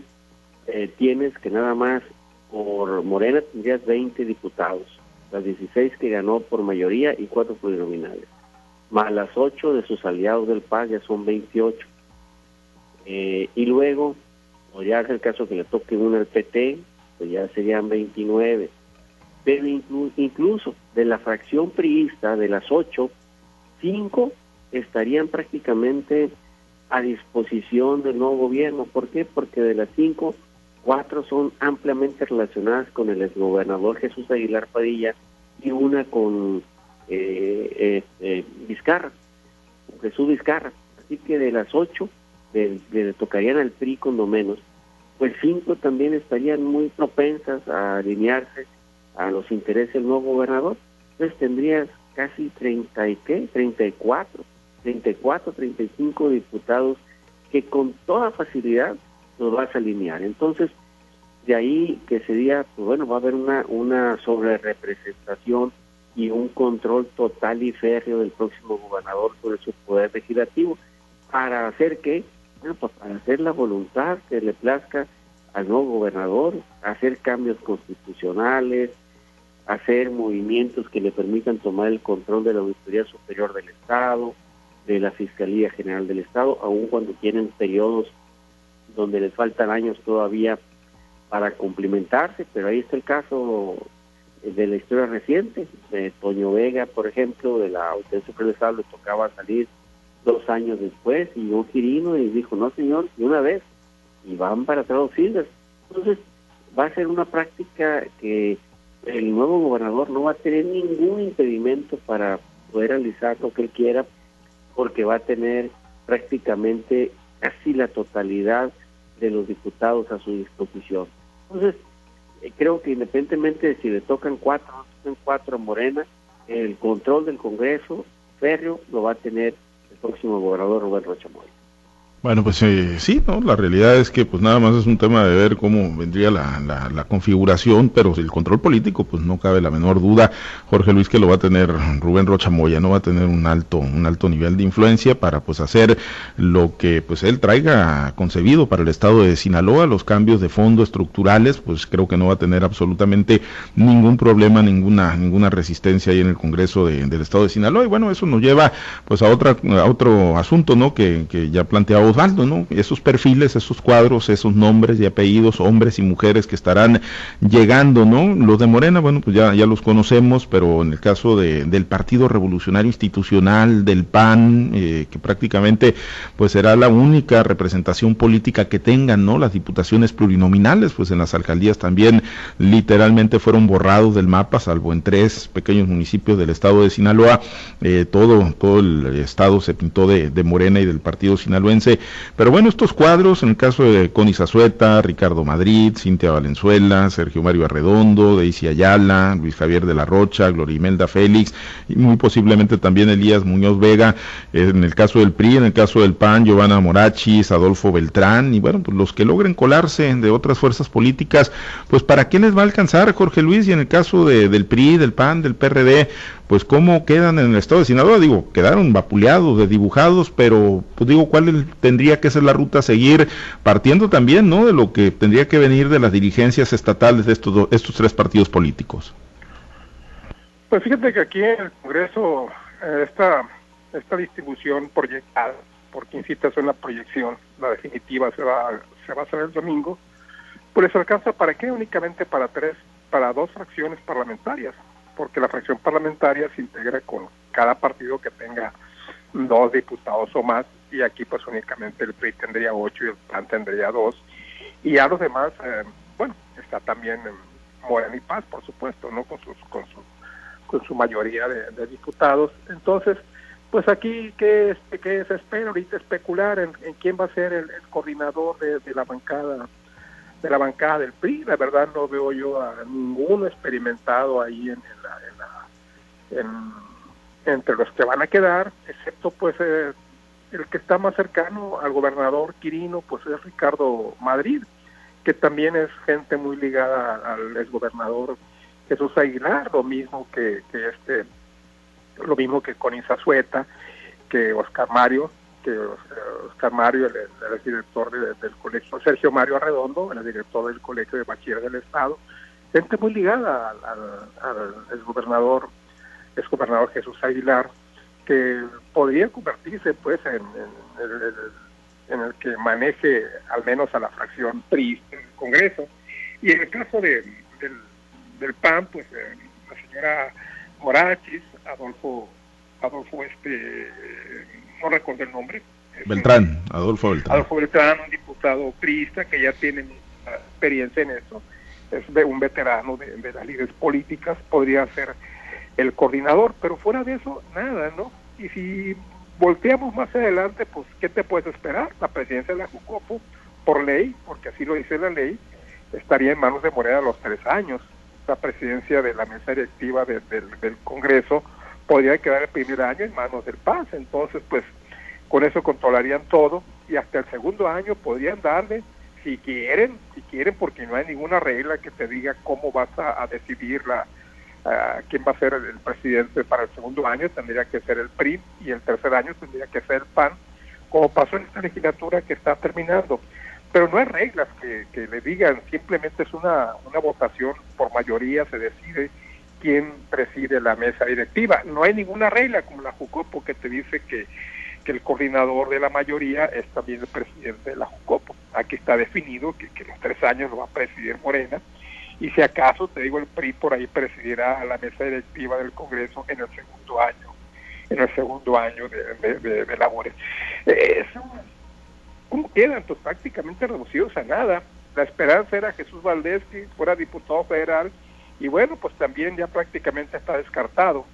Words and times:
eh, 0.66 0.90
tienes 0.98 1.36
que 1.38 1.50
nada 1.50 1.74
más 1.74 2.02
por 2.50 3.02
Morena 3.02 3.40
tendrías 3.40 3.84
20 3.84 4.24
diputados, 4.24 4.86
las 5.32 5.44
16 5.44 5.96
que 5.98 6.10
ganó 6.10 6.40
por 6.40 6.62
mayoría 6.62 7.14
y 7.18 7.26
cuatro 7.26 7.54
plurinominales, 7.54 8.26
más 8.90 9.12
las 9.12 9.30
8 9.34 9.74
de 9.74 9.86
sus 9.86 10.04
aliados 10.04 10.46
del 10.48 10.60
PAS 10.60 10.90
ya 10.90 11.00
son 11.00 11.24
28. 11.24 11.86
Eh, 13.06 13.48
y 13.54 13.66
luego, 13.66 14.16
podría 14.72 15.02
ser 15.02 15.12
el 15.12 15.20
caso 15.20 15.48
que 15.48 15.56
le 15.56 15.64
toque 15.64 15.96
uno 15.96 16.16
al 16.16 16.26
PT, 16.26 16.78
pues 17.18 17.30
ya 17.30 17.48
serían 17.48 17.88
29. 17.88 18.70
Pero 19.44 19.66
incluso 20.16 20.74
de 20.94 21.04
la 21.04 21.18
fracción 21.18 21.70
priista 21.70 22.36
de 22.36 22.48
las 22.48 22.64
8, 22.70 23.10
5 23.80 24.32
estarían 24.72 25.28
prácticamente 25.28 26.30
a 26.90 27.00
disposición 27.00 28.02
del 28.02 28.18
nuevo 28.18 28.36
gobierno. 28.36 28.84
¿Por 28.84 29.08
qué? 29.08 29.24
Porque 29.24 29.60
de 29.60 29.74
las 29.74 29.88
5, 29.96 30.34
cuatro 30.86 31.24
son 31.24 31.52
ampliamente 31.58 32.24
relacionadas 32.24 32.88
con 32.92 33.10
el 33.10 33.20
exgobernador 33.20 33.96
Jesús 33.96 34.30
Aguilar 34.30 34.68
Padilla 34.68 35.16
y 35.60 35.72
una 35.72 36.04
con 36.04 36.62
eh, 37.08 38.04
eh, 38.20 38.44
Vizcarra, 38.68 39.10
Jesús 40.00 40.28
Vizcarra. 40.28 40.72
Así 41.04 41.16
que 41.16 41.40
de 41.40 41.50
las 41.50 41.74
ocho 41.74 42.08
le 42.52 43.12
tocarían 43.14 43.58
al 43.58 43.72
PRI 43.72 43.96
con 43.96 44.16
lo 44.16 44.28
menos, 44.28 44.58
pues 45.18 45.34
cinco 45.40 45.74
también 45.74 46.14
estarían 46.14 46.62
muy 46.62 46.88
propensas 46.88 47.66
a 47.68 47.98
alinearse 47.98 48.66
a 49.16 49.30
los 49.32 49.50
intereses 49.50 49.94
del 49.94 50.04
nuevo 50.04 50.34
gobernador. 50.34 50.76
Entonces 51.12 51.36
tendrías 51.38 51.88
casi 52.14 52.48
30 52.50 53.08
y 53.08 53.16
qué, 53.16 53.48
34, 53.52 54.44
34, 54.84 55.52
35 55.52 56.28
diputados 56.30 56.96
que 57.50 57.64
con 57.64 57.92
toda 58.06 58.30
facilidad 58.30 58.96
nos 59.38 59.52
vas 59.52 59.74
a 59.74 59.78
alinear. 59.78 60.22
Entonces, 60.22 60.70
de 61.46 61.54
ahí 61.54 62.00
que 62.08 62.20
sería, 62.20 62.64
pues 62.74 62.86
bueno, 62.86 63.06
va 63.06 63.16
a 63.16 63.20
haber 63.20 63.34
una, 63.34 63.64
una 63.68 64.18
sobre 64.18 64.58
representación 64.58 65.72
y 66.14 66.30
un 66.30 66.48
control 66.48 67.06
total 67.14 67.62
y 67.62 67.72
férreo 67.72 68.18
del 68.18 68.30
próximo 68.30 68.78
gobernador 68.78 69.32
sobre 69.42 69.58
su 69.58 69.72
poder 69.86 70.10
legislativo. 70.14 70.78
¿Para 71.30 71.68
hacer 71.68 71.98
qué? 71.98 72.24
Bueno, 72.60 72.74
pues 72.80 72.92
para 72.92 73.16
hacer 73.16 73.40
la 73.40 73.52
voluntad 73.52 74.18
que 74.28 74.40
le 74.40 74.54
plazca 74.54 75.06
al 75.52 75.68
nuevo 75.68 75.98
gobernador, 75.98 76.54
hacer 76.82 77.18
cambios 77.18 77.58
constitucionales, 77.58 78.90
hacer 79.66 80.10
movimientos 80.10 80.88
que 80.88 81.00
le 81.00 81.12
permitan 81.12 81.58
tomar 81.58 81.88
el 81.88 82.00
control 82.00 82.44
de 82.44 82.54
la 82.54 82.60
Auditoría 82.60 83.04
Superior 83.04 83.52
del 83.52 83.68
Estado, 83.68 84.34
de 84.86 85.00
la 85.00 85.10
Fiscalía 85.10 85.70
General 85.70 86.06
del 86.06 86.20
Estado, 86.20 86.58
aun 86.62 86.86
cuando 86.86 87.12
tienen 87.14 87.48
periodos 87.58 88.06
donde 88.96 89.20
les 89.20 89.34
faltan 89.34 89.70
años 89.70 89.98
todavía 90.04 90.58
para 91.28 91.52
cumplimentarse, 91.52 92.46
pero 92.52 92.68
ahí 92.68 92.80
está 92.80 92.96
el 92.96 93.02
caso 93.02 93.76
de 94.42 94.66
la 94.66 94.76
historia 94.76 95.06
reciente, 95.06 95.66
de 95.90 96.10
Toño 96.20 96.52
Vega, 96.52 96.86
por 96.86 97.06
ejemplo, 97.06 97.58
de 97.58 97.68
la 97.68 97.90
Audiencia 97.90 98.34
Estado, 98.50 98.78
le 98.78 98.82
tocaba 98.84 99.28
salir 99.30 99.68
dos 100.24 100.48
años 100.48 100.80
después 100.80 101.28
y 101.34 101.50
un 101.50 101.66
girino 101.68 102.16
y 102.16 102.28
dijo, 102.28 102.56
no 102.56 102.70
señor, 102.70 103.08
de 103.16 103.24
una 103.24 103.40
vez, 103.40 103.62
y 104.24 104.36
van 104.36 104.64
para 104.64 104.84
traducirlas. 104.84 105.46
Entonces, 105.88 106.18
va 106.78 106.86
a 106.86 106.94
ser 106.94 107.06
una 107.06 107.24
práctica 107.24 108.04
que 108.20 108.58
el 109.06 109.30
nuevo 109.30 109.60
gobernador 109.60 110.10
no 110.10 110.24
va 110.24 110.32
a 110.32 110.34
tener 110.34 110.64
ningún 110.64 111.20
impedimento 111.20 111.96
para 112.06 112.40
poder 112.72 112.90
realizar 112.90 113.36
lo 113.40 113.52
que 113.52 113.62
él 113.62 113.70
quiera, 113.70 114.04
porque 114.74 115.04
va 115.04 115.16
a 115.16 115.20
tener 115.20 115.70
prácticamente 116.06 117.12
casi 117.40 117.72
la 117.72 117.88
totalidad 117.88 118.72
de 119.20 119.30
los 119.30 119.46
diputados 119.46 120.10
a 120.10 120.18
su 120.18 120.32
disposición. 120.32 121.06
Entonces, 121.50 121.80
eh, 122.42 122.52
creo 122.56 122.82
que 122.82 122.92
independientemente 122.92 123.68
de 123.68 123.76
si 123.76 123.88
le 123.88 124.00
tocan 124.00 124.36
cuatro 124.36 124.74
o 124.74 124.84
tocan 125.02 125.16
cuatro 125.24 125.56
a 125.56 125.58
Morena, 125.58 126.06
el 126.48 126.76
control 126.76 127.26
del 127.26 127.38
Congreso 127.38 128.04
férreo 128.38 128.80
lo 128.92 129.02
va 129.02 129.12
a 129.12 129.16
tener 129.16 129.54
el 129.90 129.96
próximo 129.98 130.40
gobernador 130.40 130.82
Rubén 130.82 131.04
Rocha 131.04 131.28
bueno, 132.26 132.42
pues 132.42 132.60
eh, 132.64 132.96
sí, 132.98 133.22
¿no? 133.24 133.40
La 133.40 133.54
realidad 133.54 133.94
es 133.94 134.10
que 134.10 134.26
pues 134.26 134.42
nada 134.42 134.58
más 134.58 134.74
es 134.74 134.86
un 134.86 134.98
tema 134.98 135.24
de 135.24 135.36
ver 135.36 135.56
cómo 135.56 135.96
vendría 135.96 136.28
la, 136.28 136.58
la, 136.92 137.04
configuración, 137.04 137.88
pero 137.88 138.14
el 138.16 138.32
control 138.32 138.58
político, 138.58 139.04
pues 139.04 139.22
no 139.22 139.38
cabe 139.38 139.60
la 139.60 139.70
menor 139.70 140.00
duda, 140.00 140.32
Jorge 140.68 140.92
Luis, 140.92 141.08
que 141.08 141.20
lo 141.20 141.28
va 141.28 141.36
a 141.36 141.38
tener 141.38 141.72
Rubén 142.00 142.26
Rocha 142.26 142.50
Moya, 142.50 142.80
no 142.80 142.90
va 142.90 142.96
a 142.96 143.00
tener 143.00 143.26
un 143.26 143.46
alto, 143.46 143.78
un 143.78 144.06
alto 144.06 144.28
nivel 144.28 144.56
de 144.56 144.64
influencia 144.64 145.20
para 145.20 145.38
pues 145.38 145.60
hacer 145.60 145.98
lo 146.36 146.76
que 146.76 147.00
pues 147.00 147.22
él 147.22 147.38
traiga 147.38 148.12
concebido 148.16 148.66
para 148.66 148.82
el 148.82 148.88
estado 148.88 149.22
de 149.22 149.36
Sinaloa, 149.36 149.86
los 149.86 150.02
cambios 150.02 150.40
de 150.40 150.48
fondo 150.48 150.82
estructurales, 150.82 151.58
pues 151.58 151.86
creo 151.86 152.08
que 152.08 152.16
no 152.16 152.26
va 152.26 152.32
a 152.32 152.38
tener 152.38 152.64
absolutamente 152.64 153.40
ningún 153.76 154.16
problema, 154.16 154.62
ninguna, 154.62 155.14
ninguna 155.14 155.48
resistencia 155.48 156.12
ahí 156.12 156.22
en 156.22 156.30
el 156.30 156.36
Congreso 156.36 156.86
del 156.86 157.20
estado 157.20 157.44
de 157.44 157.50
Sinaloa. 157.50 157.84
Y 157.84 157.86
bueno, 157.86 158.10
eso 158.10 158.26
nos 158.26 158.42
lleva 158.42 158.72
pues 159.04 159.22
a 159.22 159.28
otra, 159.28 159.56
a 159.78 159.84
otro 159.84 160.36
asunto, 160.36 160.74
¿no? 160.74 160.92
Que, 160.92 161.26
que 161.28 161.52
ya 161.52 161.62
planteaba 161.62 162.15
¿no? 162.16 162.66
Esos 162.70 163.00
perfiles, 163.00 163.56
esos 163.56 163.82
cuadros, 163.82 164.30
esos 164.30 164.54
nombres 164.54 164.98
y 164.98 165.04
apellidos, 165.04 165.60
hombres 165.60 165.98
y 165.98 166.02
mujeres 166.02 166.46
que 166.46 166.54
estarán 166.54 167.02
llegando, 167.40 168.06
¿no? 168.06 168.34
Los 168.34 168.58
de 168.58 168.66
Morena, 168.66 169.00
bueno, 169.00 169.20
pues 169.20 169.36
ya, 169.36 169.54
ya 169.54 169.66
los 169.66 169.82
conocemos, 169.82 170.46
pero 170.46 170.80
en 170.80 170.92
el 170.92 171.00
caso 171.00 171.36
de, 171.36 171.64
del 171.64 171.84
Partido 171.84 172.26
Revolucionario 172.26 172.88
Institucional, 172.88 173.84
del 173.84 174.04
PAN, 174.04 174.70
eh, 174.74 175.06
que 175.10 175.18
prácticamente 175.18 175.94
pues 176.36 176.52
será 176.52 176.74
la 176.74 176.88
única 176.88 177.42
representación 177.42 178.14
política 178.14 178.66
que 178.66 178.78
tengan, 178.78 179.26
¿no? 179.26 179.38
Las 179.38 179.52
diputaciones 179.52 180.14
plurinominales, 180.14 180.92
pues 180.92 181.10
en 181.10 181.18
las 181.18 181.34
alcaldías 181.34 181.76
también 181.76 182.22
literalmente 182.58 183.38
fueron 183.38 183.66
borrados 183.66 184.14
del 184.14 184.26
mapa, 184.26 184.58
salvo 184.58 184.94
en 184.94 185.02
tres 185.02 185.48
pequeños 185.52 185.86
municipios 185.86 186.38
del 186.38 186.48
estado 186.48 186.82
de 186.82 186.88
Sinaloa, 186.88 187.40
eh, 187.82 188.06
todo, 188.10 188.54
todo 188.58 188.80
el 188.80 189.16
estado 189.16 189.60
se 189.60 189.74
pintó 189.74 190.06
de, 190.06 190.30
de 190.30 190.42
Morena 190.42 190.80
y 190.80 190.86
del 190.86 191.00
Partido 191.00 191.36
Sinaloense 191.36 191.98
pero 192.36 192.50
bueno, 192.50 192.68
estos 192.68 192.92
cuadros, 192.92 193.42
en 193.42 193.50
el 193.50 193.56
caso 193.56 193.82
de 193.84 194.10
Connie 194.10 194.34
Zazueta, 194.34 195.00
Ricardo 195.02 195.44
Madrid, 195.44 195.96
Cintia 195.96 196.30
Valenzuela, 196.30 197.08
Sergio 197.10 197.42
Mario 197.42 197.64
Arredondo, 197.64 198.36
Deisy 198.36 198.68
Ayala, 198.68 199.36
Luis 199.40 199.56
Javier 199.56 199.86
de 199.86 199.94
la 199.94 200.04
Rocha, 200.04 200.50
Glorimelda 200.50 201.08
Félix, 201.08 201.54
y 201.88 201.96
muy 201.96 202.16
posiblemente 202.16 202.78
también 202.78 203.08
Elías 203.08 203.44
Muñoz 203.44 203.78
Vega, 203.78 204.14
en 204.52 204.84
el 204.84 204.94
caso 204.94 205.20
del 205.20 205.32
PRI, 205.32 205.56
en 205.56 205.64
el 205.64 205.72
caso 205.72 206.00
del 206.00 206.14
PAN, 206.14 206.44
Giovanna 206.44 206.80
Morachis, 206.80 207.50
Adolfo 207.50 207.92
Beltrán, 207.92 208.54
y 208.54 208.60
bueno, 208.60 208.82
pues 208.82 208.96
los 208.96 209.12
que 209.12 209.24
logren 209.24 209.54
colarse 209.54 210.14
de 210.14 210.30
otras 210.30 210.58
fuerzas 210.58 210.88
políticas, 210.88 211.52
pues 211.88 212.02
para 212.02 212.28
quién 212.28 212.42
les 212.42 212.56
va 212.56 212.60
a 212.60 212.64
alcanzar, 212.64 213.12
Jorge 213.14 213.42
Luis, 213.42 213.66
y 213.68 213.72
en 213.72 213.80
el 213.80 213.88
caso 213.88 214.26
de, 214.26 214.48
del 214.48 214.66
PRI, 214.66 214.98
del 214.98 215.12
PAN, 215.12 215.42
del 215.42 215.54
PRD, 215.54 216.08
pues 216.46 216.64
cómo 216.64 217.04
quedan 217.04 217.38
en 217.38 217.50
el 217.50 217.56
estado 217.56 217.80
de 217.80 217.86
Sinaloa, 217.86 218.18
digo, 218.18 218.52
quedaron 218.52 218.92
vapuleados, 218.92 219.58
desdibujados, 219.58 220.30
pero 220.30 220.84
pues 220.94 221.08
digo, 221.08 221.28
¿cuál 221.28 221.66
tendría 221.80 222.20
que 222.20 222.30
ser 222.30 222.44
la 222.44 222.52
ruta 222.52 222.78
a 222.78 222.82
seguir 222.82 223.28
partiendo 223.62 224.08
también, 224.08 224.48
¿no? 224.48 224.64
De 224.64 224.72
lo 224.72 224.92
que 224.92 225.10
tendría 225.10 225.48
que 225.48 225.58
venir 225.58 225.88
de 225.88 225.98
las 225.98 226.12
dirigencias 226.12 226.72
estatales 226.72 227.26
de 227.26 227.32
estos, 227.32 227.68
estos 227.72 227.96
tres 227.96 228.12
partidos 228.12 228.48
políticos. 228.48 229.12
Pues 230.68 230.82
fíjate 230.82 231.12
que 231.12 231.20
aquí 231.20 231.42
en 231.42 231.60
el 231.62 231.70
Congreso 231.82 232.48
eh, 232.82 233.06
esta, 233.08 233.48
esta 233.92 234.16
distribución 234.16 234.88
proyectada, 234.88 235.54
porque 235.90 236.18
insisto, 236.18 236.48
es 236.48 236.56
una 236.56 236.72
proyección, 236.74 237.36
la 237.60 237.70
definitiva 237.70 238.30
se 238.36 238.42
va, 238.42 238.80
se 239.04 239.14
va 239.14 239.22
a 239.22 239.24
hacer 239.24 239.40
el 239.40 239.52
domingo, 239.52 239.98
pues 240.72 240.94
alcanza 240.94 241.32
para 241.32 241.54
qué? 241.54 241.72
Únicamente 241.72 242.24
para 242.24 242.46
tres, 242.48 242.76
para 243.10 243.32
dos 243.32 243.50
fracciones 243.50 243.98
parlamentarias 244.00 244.74
porque 245.16 245.40
la 245.40 245.48
fracción 245.48 245.78
parlamentaria 245.78 246.48
se 246.54 246.62
integra 246.62 247.00
con 247.00 247.28
cada 247.52 247.74
partido 247.74 248.18
que 248.18 248.30
tenga 248.30 248.72
dos 249.32 249.72
diputados 249.72 250.30
o 250.34 250.42
más, 250.42 250.66
y 250.90 251.02
aquí 251.02 251.24
pues 251.24 251.46
únicamente 251.46 252.04
el 252.04 252.14
PRI 252.14 252.32
tendría 252.32 252.72
ocho 252.74 253.04
y 253.04 253.08
el 253.08 253.16
PAN 253.28 253.46
tendría 253.46 253.90
dos, 253.90 254.16
y 254.82 254.98
a 254.98 255.08
los 255.08 255.18
demás, 255.18 255.52
eh, 255.64 255.82
bueno, 256.16 256.34
está 256.56 256.80
también 256.80 257.20
Morena 257.88 258.16
y 258.16 258.20
Paz, 258.20 258.44
por 258.50 258.64
supuesto, 258.64 259.10
¿no? 259.10 259.24
Con, 259.24 259.38
sus, 259.40 259.56
con, 259.68 259.84
su, 259.86 260.00
con 260.66 260.82
su 260.84 260.94
mayoría 260.94 261.48
de, 261.48 261.86
diputados. 261.86 262.52
Entonces, 262.68 263.16
pues 263.70 263.88
aquí, 263.88 264.32
¿qué, 264.36 264.76
qué 265.02 265.24
se 265.24 265.34
espera 265.34 265.68
ahorita? 265.68 265.96
Especular 265.96 266.58
en, 266.58 266.72
quién 267.00 267.16
va 267.18 267.26
a 267.26 267.34
ser 267.34 267.52
el, 267.52 267.68
coordinador 267.90 268.58
de, 268.58 268.94
la 268.94 269.04
bancada 269.04 269.68
de 270.42 270.50
la 270.50 270.58
bancada 270.58 271.00
del 271.00 271.12
PRI. 271.12 271.44
La 271.44 271.56
verdad 271.56 271.88
no 271.94 272.08
veo 272.08 272.32
yo 272.32 272.60
a 272.60 272.84
ninguno 272.86 273.46
experimentado 273.46 274.40
ahí 274.40 274.70
en, 274.70 274.82
la, 275.02 276.46
entre 277.46 277.76
los 277.76 277.90
que 277.92 278.04
van 278.04 278.22
a 278.22 278.26
quedar, 278.26 278.72
excepto 278.88 279.30
pues 279.30 279.54
eh, 279.60 279.92
el 280.52 280.66
que 280.66 280.78
está 280.78 280.98
más 280.98 281.14
cercano 281.14 281.78
al 281.80 281.92
gobernador 281.92 282.54
Quirino, 282.54 283.00
pues 283.00 283.24
es 283.26 283.42
Ricardo 283.44 284.14
Madrid, 284.20 284.62
que 285.24 285.32
también 285.32 285.76
es 285.76 285.90
gente 286.04 286.36
muy 286.36 286.56
ligada 286.56 287.34
al 287.34 287.56
exgobernador 287.56 288.36
Jesús 288.88 289.16
Aguilar, 289.16 289.70
lo 289.72 289.82
mismo 289.82 290.26
que, 290.32 290.62
que 290.70 290.88
este, 290.88 291.24
lo 292.24 292.36
mismo 292.36 292.60
que 292.60 292.74
con 292.74 292.94
Sueta, 293.22 293.66
que 294.28 294.52
Oscar 294.52 294.88
Mario, 294.90 295.30
que 295.66 295.76
Oscar 296.46 296.72
Mario, 296.72 297.06
el, 297.06 297.62
director 297.64 298.08
del 298.38 298.52
colegio, 298.62 299.00
Sergio 299.00 299.32
Mario 299.32 299.56
Arredondo, 299.56 300.12
el 300.12 300.24
director 300.24 300.68
del 300.68 300.80
colegio 300.80 301.18
de 301.18 301.24
bachiller 301.24 301.60
del 301.60 301.74
Estado, 301.74 302.16
gente 302.72 302.96
muy 302.98 303.12
ligada 303.12 303.70
al, 303.70 304.74
exgobernador, 304.92 305.68
exgobernador 306.36 306.92
Jesús 306.92 307.18
Aguilar, 307.20 307.68
que 308.26 308.62
podría 308.92 309.28
convertirse 309.28 309.92
pues 309.94 310.20
en, 310.26 310.42
en, 312.10 312.20
el, 312.20 312.34
que 312.34 312.56
maneje 312.58 313.24
al 313.50 313.64
menos 313.64 313.92
a 313.92 313.98
la 313.98 314.08
fracción 314.10 314.62
PRI 314.70 315.02
en 315.10 315.18
el 315.18 315.30
Congreso. 315.34 315.88
Y 316.42 316.52
en 316.52 316.60
el 316.60 316.70
caso 316.70 317.00
de, 317.00 317.24
del, 318.38 318.54
PAN, 318.54 318.86
pues 318.92 319.06
eh, 319.12 319.34
la 319.68 319.80
señora 319.80 320.32
Morachis, 320.78 321.42
Adolfo, 321.64 322.28
Adolfo 322.82 323.24
este 323.24 323.90
no 324.82 324.88
recuerdo 324.88 325.24
el 325.24 325.32
nombre. 325.32 325.62
Beltrán, 326.04 326.60
Adolfo 326.70 327.10
Beltrán. 327.10 327.34
Adolfo 327.34 327.56
Beltrán, 327.56 327.98
un 328.04 328.10
diputado 328.10 328.70
priista 328.72 329.24
que 329.24 329.40
ya 329.40 329.52
tiene 329.52 329.86
experiencia 330.26 331.02
en 331.02 331.10
eso, 331.12 331.42
es 331.90 332.04
un 332.24 332.40
veterano 332.40 332.96
de, 332.96 333.32
las 333.32 333.46
líderes 333.46 333.72
políticas, 333.74 334.36
podría 334.50 334.86
ser 334.88 335.14
el 335.76 335.92
coordinador, 335.92 336.54
pero 336.60 336.76
fuera 336.76 337.04
de 337.04 337.14
eso, 337.14 337.42
nada, 337.54 337.92
¿no? 337.96 338.10
Y 338.38 338.48
si 338.48 338.96
volteamos 339.38 339.94
más 339.94 340.14
adelante, 340.14 340.66
pues, 340.66 340.86
¿qué 341.00 341.08
te 341.08 341.22
puedes 341.22 341.46
esperar? 341.54 341.90
La 342.00 342.08
presidencia 342.08 342.54
de 342.54 342.62
la 342.62 342.68
Jucopo, 342.68 343.20
por 343.64 343.84
ley, 343.84 344.14
porque 344.26 344.48
así 344.48 344.64
lo 344.64 344.74
dice 344.74 344.98
la 344.98 345.10
ley, 345.10 345.38
estaría 345.92 346.32
en 346.32 346.40
manos 346.40 346.62
de 346.62 346.70
Morena 346.70 346.98
a 346.98 347.02
los 347.02 347.18
tres 347.20 347.44
años. 347.46 347.80
La 348.26 348.36
presidencia 348.36 349.02
de 349.02 349.14
la 349.14 349.24
mesa 349.24 349.52
directiva 349.52 350.04
del 350.04 350.76
Congreso 350.82 351.44
podría 351.86 352.18
quedar 352.18 352.42
el 352.42 352.48
primer 352.48 352.82
año 352.82 353.04
en 353.04 353.14
manos 353.14 353.44
del 353.44 353.56
PAS. 353.56 353.86
Entonces, 353.92 354.42
pues 354.48 354.64
con 355.28 355.44
eso 355.44 355.62
controlarían 355.62 356.22
todo 356.28 356.62
y 356.88 356.96
hasta 356.96 357.18
el 357.18 357.24
segundo 357.26 357.68
año 357.68 357.94
podrían 357.94 358.40
darle, 358.42 358.82
si 359.24 359.38
quieren, 359.38 359.98
si 360.14 360.22
quieren, 360.22 360.54
porque 360.54 360.86
no 360.86 360.94
hay 360.94 361.06
ninguna 361.06 361.40
regla 361.40 361.78
que 361.78 361.90
te 361.90 362.06
diga 362.06 362.36
cómo 362.44 362.70
vas 362.70 362.88
a, 362.96 363.26
decidir 363.26 363.82
la, 363.86 364.06
quién 365.08 365.24
va 365.26 365.32
a 365.32 365.38
ser 365.38 365.54
el, 365.54 365.78
presidente 365.80 366.44
para 366.44 366.64
el 366.64 366.68
segundo 366.70 367.06
año, 367.06 367.28
tendría 367.30 367.64
que 367.64 367.80
ser 367.80 367.98
el 367.98 368.08
PRI 368.08 368.40
y 368.64 368.70
el 368.70 368.80
tercer 368.82 369.14
año 369.14 369.34
tendría 369.34 369.66
que 369.66 369.80
ser 369.80 370.02
el 370.02 370.08
PAN, 370.14 370.32
como 370.90 371.08
pasó 371.08 371.36
en 371.36 371.42
esta 371.44 371.60
legislatura 371.60 372.22
que 372.22 372.34
está 372.34 372.54
terminando. 372.54 373.20
Pero 373.72 373.88
no 373.88 373.98
hay 373.98 374.04
reglas 374.04 374.48
que, 374.60 374.86
que 374.92 375.08
le 375.08 375.20
digan, 375.20 375.60
simplemente 375.70 376.22
es 376.22 376.32
una, 376.32 376.74
una 376.86 377.00
votación 377.00 377.54
por 377.76 377.92
mayoría, 377.92 378.44
se 378.44 378.58
decide 378.58 379.10
quién 379.66 379.94
preside 380.10 380.60
la 380.60 380.76
mesa 380.76 381.04
directiva. 381.06 381.64
No 381.64 381.82
hay 381.82 381.92
ninguna 381.92 382.30
regla 382.30 382.62
como 382.62 382.82
la 382.82 382.92
Jucopo 382.92 383.42
que 383.42 383.52
te 383.52 383.68
dice 383.68 384.00
que, 384.08 384.28
que 384.84 384.92
el 384.92 385.00
coordinador 385.00 385.70
de 385.70 385.80
la 385.80 385.88
mayoría 385.88 386.44
es 386.44 386.64
también 386.66 387.00
el 387.00 387.08
presidente 387.08 387.70
de 387.70 387.74
la 387.74 387.86
Jucopo. 387.86 388.36
Aquí 388.54 388.76
está 388.76 388.96
definido 388.96 389.58
que, 389.58 389.68
que 389.70 389.82
los 389.82 389.98
tres 389.98 390.22
años 390.22 390.52
lo 390.52 390.58
va 390.58 390.66
a 390.66 390.68
presidir 390.68 391.18
Morena 391.18 391.60
y 392.20 392.30
si 392.30 392.42
acaso, 392.42 392.86
te 392.86 393.00
digo, 393.00 393.18
el 393.18 393.26
PRI 393.26 393.54
por 393.54 393.74
ahí 393.74 393.88
presidirá 393.88 394.60
a 394.60 394.64
la 394.64 394.78
mesa 394.78 395.02
directiva 395.02 395.56
del 395.58 395.72
Congreso 395.72 396.24
en 396.28 396.38
el 396.38 396.48
segundo 396.54 397.00
año, 397.00 397.34
en 397.90 397.98
el 397.98 398.14
segundo 398.14 398.56
año 398.56 398.88
de, 398.88 399.64
de, 399.66 399.76
labores. 399.76 400.14
Eh, 400.64 401.04
¿Cómo 402.28 402.52
quedan? 402.52 402.84
Pues 402.84 403.00
prácticamente 403.00 403.66
reducidos 403.66 404.16
a 404.16 404.22
nada. 404.22 404.62
La 404.94 405.02
esperanza 405.02 405.56
era 405.56 405.72
Jesús 405.72 406.04
Valdés 406.04 406.40
que 406.52 406.68
fuera 406.76 406.94
diputado 406.94 407.42
federal 407.42 407.90
y 408.38 408.48
bueno, 408.48 408.76
pues 408.76 408.94
también 408.94 409.36
ya 409.36 409.46
prácticamente 409.46 410.16
está 410.16 410.36
descartado, 410.36 411.04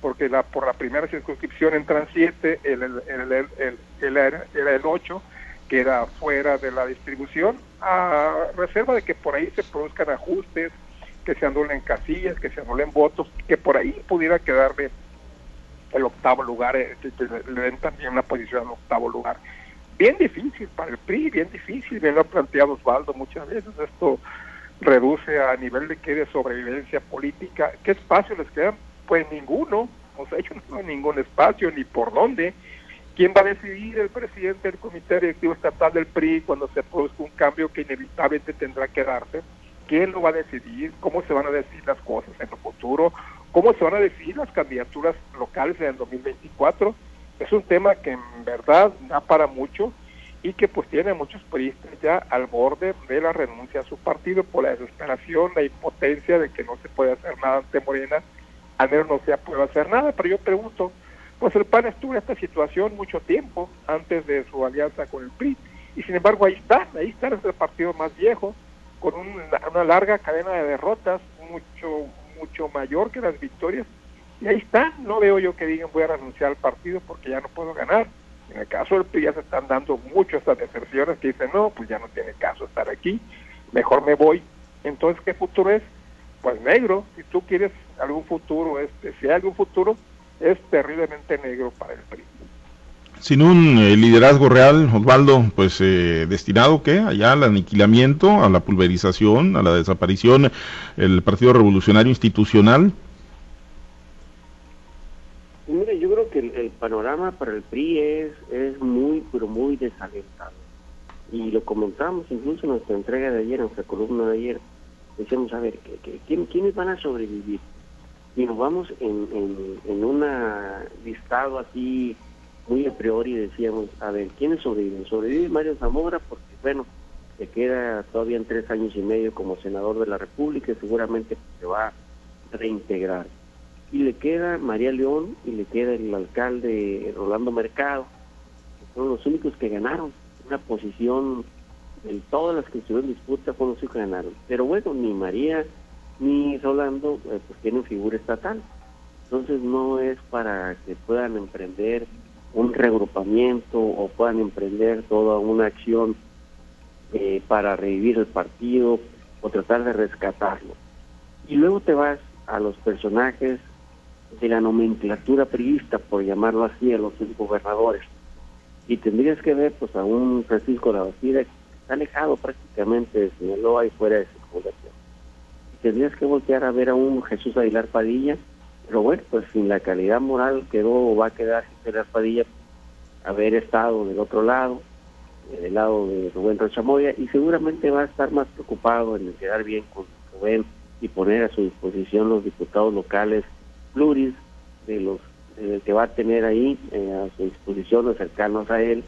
porque 0.00 0.28
la, 0.28 0.42
por 0.42 0.66
la 0.66 0.72
primera 0.72 1.06
circunscripción 1.06 1.74
entran 1.74 2.08
siete, 2.12 2.60
el, 2.64 2.82
el, 2.82 3.02
el, 3.08 3.78
el, 4.00 4.16
era, 4.16 4.44
el 4.54 4.80
8, 4.82 5.22
que 5.68 5.80
era 5.80 6.06
fuera 6.06 6.58
de 6.58 6.72
la 6.72 6.86
distribución, 6.86 7.56
a 7.80 8.48
reserva 8.56 8.94
de 8.94 9.02
que 9.02 9.14
por 9.14 9.34
ahí 9.34 9.50
se 9.54 9.62
produzcan 9.62 10.10
ajustes, 10.10 10.72
que 11.24 11.34
se 11.34 11.46
anulen 11.46 11.80
casillas, 11.80 12.38
que 12.38 12.50
se 12.50 12.60
anulen 12.60 12.92
votos, 12.92 13.28
que 13.48 13.56
por 13.56 13.76
ahí 13.76 13.92
pudiera 14.06 14.38
quedarle 14.38 14.90
el 15.92 16.04
octavo 16.04 16.42
lugar, 16.42 16.76
eh, 16.76 16.96
le 17.48 17.60
den 17.60 17.78
también 17.78 18.12
una 18.12 18.22
posición 18.22 18.64
en 18.64 18.70
octavo 18.70 19.08
lugar. 19.08 19.36
Bien 19.96 20.16
difícil 20.18 20.68
para 20.68 20.90
el 20.90 20.98
PRI, 20.98 21.30
bien 21.30 21.48
difícil, 21.52 22.00
me 22.02 22.10
lo 22.10 22.22
ha 22.22 22.24
planteado 22.24 22.72
Osvaldo 22.72 23.14
muchas 23.14 23.48
veces, 23.48 23.72
esto 23.78 24.18
reduce 24.84 25.40
a 25.40 25.56
nivel 25.56 25.88
de 25.88 25.96
que 25.96 26.14
de 26.14 26.26
sobrevivencia 26.26 27.00
política. 27.00 27.72
¿Qué 27.82 27.92
espacio 27.92 28.36
les 28.36 28.50
queda? 28.50 28.74
Pues 29.06 29.30
ninguno. 29.30 29.88
O 30.16 30.26
sea, 30.26 30.38
ellos 30.40 30.62
no 30.68 30.76
hay 30.76 30.84
ningún 30.84 31.18
espacio 31.18 31.70
ni 31.70 31.84
por 31.84 32.12
dónde. 32.12 32.54
¿Quién 33.16 33.32
va 33.36 33.42
a 33.42 33.44
decidir 33.44 33.98
el 33.98 34.08
presidente 34.08 34.70
del 34.70 34.80
Comité 34.80 35.20
Directivo 35.20 35.52
Estatal 35.52 35.92
del 35.92 36.06
PRI 36.06 36.40
cuando 36.40 36.68
se 36.74 36.82
produzca 36.82 37.22
un 37.22 37.30
cambio 37.30 37.72
que 37.72 37.82
inevitablemente 37.82 38.52
tendrá 38.52 38.88
que 38.88 39.04
darse? 39.04 39.42
¿Quién 39.86 40.12
lo 40.12 40.22
va 40.22 40.30
a 40.30 40.32
decidir? 40.32 40.92
¿Cómo 41.00 41.22
se 41.22 41.32
van 41.32 41.46
a 41.46 41.50
decidir 41.50 41.86
las 41.86 41.98
cosas 41.98 42.30
en 42.40 42.48
el 42.50 42.56
futuro? 42.56 43.12
¿Cómo 43.52 43.72
se 43.74 43.84
van 43.84 43.94
a 43.94 44.00
decidir 44.00 44.36
las 44.36 44.50
candidaturas 44.50 45.14
locales 45.38 45.80
en 45.80 45.88
el 45.88 45.96
2024? 45.96 46.94
Es 47.38 47.52
un 47.52 47.62
tema 47.62 47.94
que 47.94 48.12
en 48.12 48.44
verdad 48.44 48.92
da 49.08 49.20
para 49.20 49.46
mucho 49.46 49.92
y 50.44 50.52
que 50.52 50.68
pues 50.68 50.86
tiene 50.88 51.14
muchos 51.14 51.42
periodistas 51.44 51.90
ya 52.02 52.18
al 52.28 52.46
borde 52.46 52.94
de 53.08 53.20
la 53.22 53.32
renuncia 53.32 53.80
a 53.80 53.84
su 53.84 53.96
partido 53.96 54.44
por 54.44 54.64
la 54.64 54.72
desesperación, 54.72 55.52
la 55.56 55.62
impotencia 55.62 56.38
de 56.38 56.50
que 56.50 56.62
no 56.62 56.76
se 56.82 56.90
puede 56.90 57.12
hacer 57.12 57.34
nada 57.38 57.56
ante 57.56 57.80
Morena, 57.80 58.22
al 58.76 58.90
menos 58.90 59.08
no 59.08 59.20
se 59.24 59.36
puede 59.38 59.62
hacer 59.62 59.88
nada, 59.88 60.12
pero 60.12 60.28
yo 60.28 60.36
pregunto, 60.36 60.92
pues 61.38 61.56
el 61.56 61.64
PAN 61.64 61.86
estuvo 61.86 62.12
en 62.12 62.18
esta 62.18 62.34
situación 62.34 62.94
mucho 62.94 63.20
tiempo 63.20 63.70
antes 63.86 64.26
de 64.26 64.44
su 64.50 64.66
alianza 64.66 65.06
con 65.06 65.24
el 65.24 65.30
PRI, 65.30 65.56
y 65.96 66.02
sin 66.02 66.14
embargo 66.14 66.44
ahí 66.44 66.54
está, 66.56 66.88
ahí 66.94 67.08
está, 67.08 67.28
es 67.28 67.42
el 67.42 67.54
partido 67.54 67.94
más 67.94 68.14
viejo, 68.14 68.54
con 69.00 69.14
una 69.16 69.84
larga 69.84 70.18
cadena 70.18 70.50
de 70.50 70.64
derrotas, 70.64 71.22
mucho, 71.50 72.06
mucho 72.38 72.68
mayor 72.68 73.10
que 73.10 73.22
las 73.22 73.40
victorias, 73.40 73.86
y 74.42 74.48
ahí 74.48 74.58
está, 74.58 74.92
no 74.98 75.20
veo 75.20 75.38
yo 75.38 75.56
que 75.56 75.64
digan 75.64 75.88
voy 75.90 76.02
a 76.02 76.08
renunciar 76.08 76.50
al 76.50 76.56
partido 76.56 77.00
porque 77.06 77.30
ya 77.30 77.40
no 77.40 77.48
puedo 77.48 77.72
ganar, 77.72 78.08
en 78.52 78.60
el 78.60 78.66
caso 78.68 78.94
del 78.94 79.04
PRI 79.04 79.22
ya 79.22 79.32
se 79.32 79.40
están 79.40 79.66
dando 79.68 79.98
mucho 80.14 80.36
estas 80.36 80.58
deserciones 80.58 81.18
que 81.18 81.28
dicen, 81.28 81.50
no, 81.52 81.70
pues 81.70 81.88
ya 81.88 81.98
no 81.98 82.08
tiene 82.08 82.32
caso 82.38 82.64
estar 82.64 82.88
aquí, 82.88 83.20
mejor 83.72 84.04
me 84.04 84.14
voy. 84.14 84.42
Entonces, 84.84 85.22
¿qué 85.24 85.34
futuro 85.34 85.70
es? 85.70 85.82
Pues 86.42 86.60
negro. 86.60 87.04
Si 87.16 87.22
tú 87.24 87.40
quieres 87.40 87.72
algún 87.98 88.24
futuro, 88.24 88.78
este, 88.78 89.12
si 89.18 89.26
hay 89.26 89.34
algún 89.34 89.54
futuro, 89.54 89.96
es 90.40 90.58
terriblemente 90.70 91.38
negro 91.38 91.72
para 91.78 91.94
el 91.94 92.00
PRI. 92.00 92.22
Sin 93.20 93.40
un 93.40 93.78
eh, 93.78 93.96
liderazgo 93.96 94.50
real, 94.50 94.90
Osvaldo, 94.92 95.46
pues 95.56 95.80
eh, 95.80 96.26
destinado 96.28 96.82
¿qué? 96.82 96.98
allá 96.98 97.32
al 97.32 97.44
aniquilamiento, 97.44 98.44
a 98.44 98.50
la 98.50 98.60
pulverización, 98.60 99.56
a 99.56 99.62
la 99.62 99.74
desaparición, 99.74 100.52
el 100.98 101.22
Partido 101.22 101.54
Revolucionario 101.54 102.10
Institucional. 102.10 102.92
Mire, 105.66 105.93
el, 106.54 106.70
panorama 106.70 107.32
para 107.32 107.52
el 107.52 107.62
PRI 107.62 107.98
es, 107.98 108.32
es 108.50 108.80
muy, 108.80 109.22
pero 109.32 109.46
muy 109.46 109.76
desalentado. 109.76 110.52
Y 111.32 111.50
lo 111.50 111.64
comentamos 111.64 112.26
incluso 112.30 112.64
en 112.64 112.70
nuestra 112.70 112.94
entrega 112.94 113.30
de 113.30 113.40
ayer, 113.40 113.54
en 113.54 113.66
nuestra 113.66 113.84
columna 113.84 114.28
de 114.28 114.38
ayer. 114.38 114.60
Decíamos, 115.18 115.52
a 115.52 115.60
ver, 115.60 115.78
¿quién, 116.26 116.46
¿quiénes 116.46 116.74
van 116.74 116.88
a 116.88 117.00
sobrevivir? 117.00 117.60
Y 118.36 118.46
nos 118.46 118.58
vamos 118.58 118.92
en, 119.00 119.28
en, 119.32 119.78
en 119.86 120.04
un 120.04 120.24
listado 121.04 121.58
así 121.58 122.16
muy 122.68 122.86
a 122.86 122.96
priori 122.96 123.34
decíamos, 123.34 123.90
a 124.00 124.10
ver, 124.10 124.28
¿quiénes 124.38 124.60
sobreviven? 124.62 125.04
Sobrevive 125.06 125.48
Mario 125.48 125.76
Zamora 125.76 126.18
porque, 126.18 126.44
bueno, 126.62 126.86
se 127.38 127.48
queda 127.48 128.02
todavía 128.04 128.36
en 128.36 128.44
tres 128.44 128.70
años 128.70 128.94
y 128.96 129.02
medio 129.02 129.34
como 129.34 129.56
senador 129.56 129.98
de 129.98 130.06
la 130.06 130.18
República 130.18 130.72
y 130.72 130.76
seguramente 130.76 131.36
se 131.60 131.66
va 131.66 131.88
a 131.88 131.92
reintegrar 132.52 133.26
y 133.94 133.98
le 133.98 134.14
queda 134.14 134.58
María 134.58 134.90
León 134.90 135.36
y 135.44 135.52
le 135.52 135.66
queda 135.66 135.94
el 135.94 136.12
alcalde 136.12 137.14
Rolando 137.16 137.52
Mercado, 137.52 138.06
que 138.80 138.86
fueron 138.92 139.12
los 139.12 139.24
únicos 139.24 139.54
que 139.56 139.68
ganaron 139.68 140.12
una 140.48 140.58
posición, 140.58 141.44
en 142.04 142.20
todas 142.22 142.56
las 142.56 142.64
que 142.64 142.78
estuvieron 142.78 143.08
en 143.08 143.14
disputa 143.14 143.54
fueron 143.54 143.74
los 143.74 143.82
únicos 143.82 143.94
que 143.94 144.00
ganaron. 144.00 144.32
Pero 144.48 144.64
bueno, 144.64 144.94
ni 144.94 145.14
María 145.14 145.64
ni 146.18 146.58
Rolando 146.58 147.20
eh, 147.26 147.38
pues 147.46 147.60
tienen 147.60 147.84
figura 147.84 148.16
estatal. 148.16 148.60
Entonces 149.26 149.60
no 149.60 150.00
es 150.00 150.18
para 150.28 150.74
que 150.84 150.96
puedan 150.96 151.36
emprender 151.36 152.08
un 152.52 152.74
reagrupamiento 152.74 153.78
o 153.80 154.08
puedan 154.08 154.40
emprender 154.40 155.04
toda 155.04 155.38
una 155.38 155.66
acción 155.66 156.16
eh, 157.12 157.40
para 157.46 157.76
revivir 157.76 158.18
el 158.18 158.26
partido 158.26 158.98
o 159.40 159.50
tratar 159.50 159.84
de 159.84 159.92
rescatarlo. 159.92 160.74
Y 161.46 161.54
luego 161.54 161.78
te 161.78 161.94
vas 161.94 162.18
a 162.48 162.58
los 162.58 162.76
personajes 162.78 163.60
de 164.40 164.48
la 164.48 164.60
nomenclatura 164.60 165.46
priista, 165.46 165.98
por 165.98 166.22
llamarlo 166.24 166.64
así, 166.64 166.92
a 166.92 166.98
los 166.98 167.12
gobernadores. 167.36 168.02
Y 168.86 168.98
tendrías 168.98 169.40
que 169.40 169.54
ver 169.54 169.72
pues 169.72 169.94
a 169.96 170.04
un 170.04 170.44
Francisco 170.44 170.92
de 170.92 170.98
la 170.98 171.04
Bastida 171.04 171.44
que 171.44 171.50
está 171.80 171.94
alejado 171.94 172.36
prácticamente 172.36 173.18
de 173.18 173.30
Sinaloa 173.38 173.86
y 173.86 173.90
fuera 173.90 174.16
de 174.16 174.26
circulación. 174.26 174.92
Y 175.74 175.82
tendrías 175.82 176.14
que 176.16 176.26
voltear 176.26 176.64
a 176.64 176.70
ver 176.70 176.90
a 176.90 176.94
un 176.94 177.22
Jesús 177.22 177.56
Aguilar 177.56 177.86
Padilla, 177.86 178.36
pero 178.86 179.02
bueno, 179.02 179.22
pues 179.30 179.44
sin 179.52 179.68
la 179.68 179.80
calidad 179.80 180.20
moral 180.20 180.66
quedó 180.70 180.92
o 180.92 181.16
va 181.16 181.26
a 181.26 181.34
quedar 181.34 181.64
Jesús 181.64 181.86
Aguilar 181.86 182.06
Padilla 182.12 182.44
haber 183.24 183.54
estado 183.54 184.06
del 184.06 184.18
otro 184.18 184.42
lado, 184.42 184.82
del 185.60 185.74
lado 185.74 186.06
de 186.08 186.30
Rubén 186.34 186.58
Rochamoya, 186.58 187.14
y 187.16 187.26
seguramente 187.28 187.90
va 187.90 188.02
a 188.02 188.06
estar 188.06 188.30
más 188.30 188.46
preocupado 188.48 189.16
en 189.16 189.32
quedar 189.34 189.64
bien 189.64 189.84
con 189.94 190.04
Rubén 190.32 190.64
y 191.00 191.08
poner 191.08 191.44
a 191.44 191.48
su 191.48 191.62
disposición 191.62 192.28
los 192.28 192.44
diputados 192.44 192.92
locales 192.92 193.44
pluris 193.94 194.34
de 194.86 195.00
los 195.00 195.20
que 195.84 195.92
va 195.92 196.04
a 196.04 196.14
tener 196.14 196.44
ahí 196.44 196.76
eh, 196.90 197.12
a 197.12 197.36
su 197.36 197.44
disposición 197.44 198.06
los 198.06 198.16
cercanos 198.16 198.70
a 198.70 198.82
él 198.82 199.04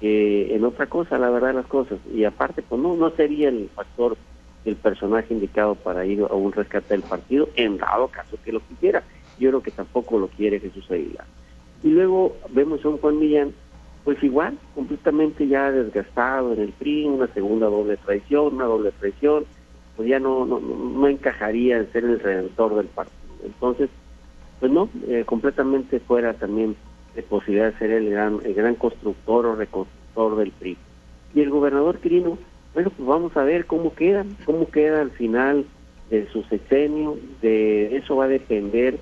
que 0.00 0.54
en 0.54 0.64
otra 0.64 0.86
cosa 0.86 1.18
la 1.18 1.30
verdad 1.30 1.54
las 1.54 1.66
cosas. 1.66 1.98
Y 2.12 2.24
aparte 2.24 2.62
pues 2.62 2.80
no 2.80 2.96
no 2.96 3.10
sería 3.10 3.48
el 3.48 3.70
factor 3.74 4.16
el 4.64 4.76
personaje 4.76 5.32
indicado 5.32 5.76
para 5.76 6.04
ir 6.04 6.22
a 6.22 6.34
un 6.34 6.52
rescate 6.52 6.88
del 6.88 7.02
partido 7.02 7.48
en 7.54 7.78
dado 7.78 8.08
caso 8.08 8.36
que 8.44 8.52
lo 8.52 8.60
quisiera. 8.60 9.02
Yo 9.38 9.50
creo 9.50 9.62
que 9.62 9.70
tampoco 9.70 10.18
lo 10.18 10.28
quiere 10.28 10.58
Jesús 10.58 10.90
Aguilar. 10.90 11.24
Y 11.84 11.88
luego 11.90 12.36
vemos 12.50 12.84
a 12.84 12.88
un 12.88 12.98
Juan 12.98 13.18
Millán 13.18 13.52
pues 14.04 14.22
igual 14.22 14.58
completamente 14.74 15.48
ya 15.48 15.70
desgastado 15.70 16.52
en 16.52 16.60
el 16.60 16.72
PRI 16.72 17.06
una 17.06 17.26
segunda 17.28 17.66
doble 17.66 17.96
traición 17.96 18.54
una 18.54 18.64
doble 18.64 18.92
traición 18.92 19.44
pues 19.96 20.08
ya 20.08 20.18
no 20.18 20.46
no, 20.46 20.60
no 20.60 21.08
encajaría 21.08 21.78
en 21.78 21.92
ser 21.92 22.04
el 22.04 22.20
redentor 22.20 22.74
del 22.74 22.86
partido. 22.86 23.16
Entonces 23.44 23.88
pues 24.60 24.72
no, 24.72 24.88
eh, 25.08 25.24
completamente 25.26 26.00
fuera 26.00 26.34
también 26.34 26.76
de 27.14 27.22
posibilidad 27.22 27.72
de 27.72 27.78
ser 27.78 27.90
el 27.90 28.10
gran, 28.10 28.40
el 28.44 28.54
gran 28.54 28.74
constructor 28.74 29.46
o 29.46 29.56
reconstructor 29.56 30.36
del 30.36 30.52
PRI. 30.52 30.76
Y 31.34 31.40
el 31.40 31.50
gobernador 31.50 31.98
Quirino, 31.98 32.38
bueno, 32.74 32.90
pues 32.90 33.08
vamos 33.08 33.36
a 33.36 33.44
ver 33.44 33.66
cómo 33.66 33.94
queda, 33.94 34.24
cómo 34.44 34.68
queda 34.70 35.00
al 35.00 35.10
final 35.10 35.66
de 36.10 36.26
su 36.28 36.42
sexenio, 36.44 37.16
de 37.42 37.96
eso 37.96 38.16
va 38.16 38.24
a 38.24 38.28
depender 38.28 38.98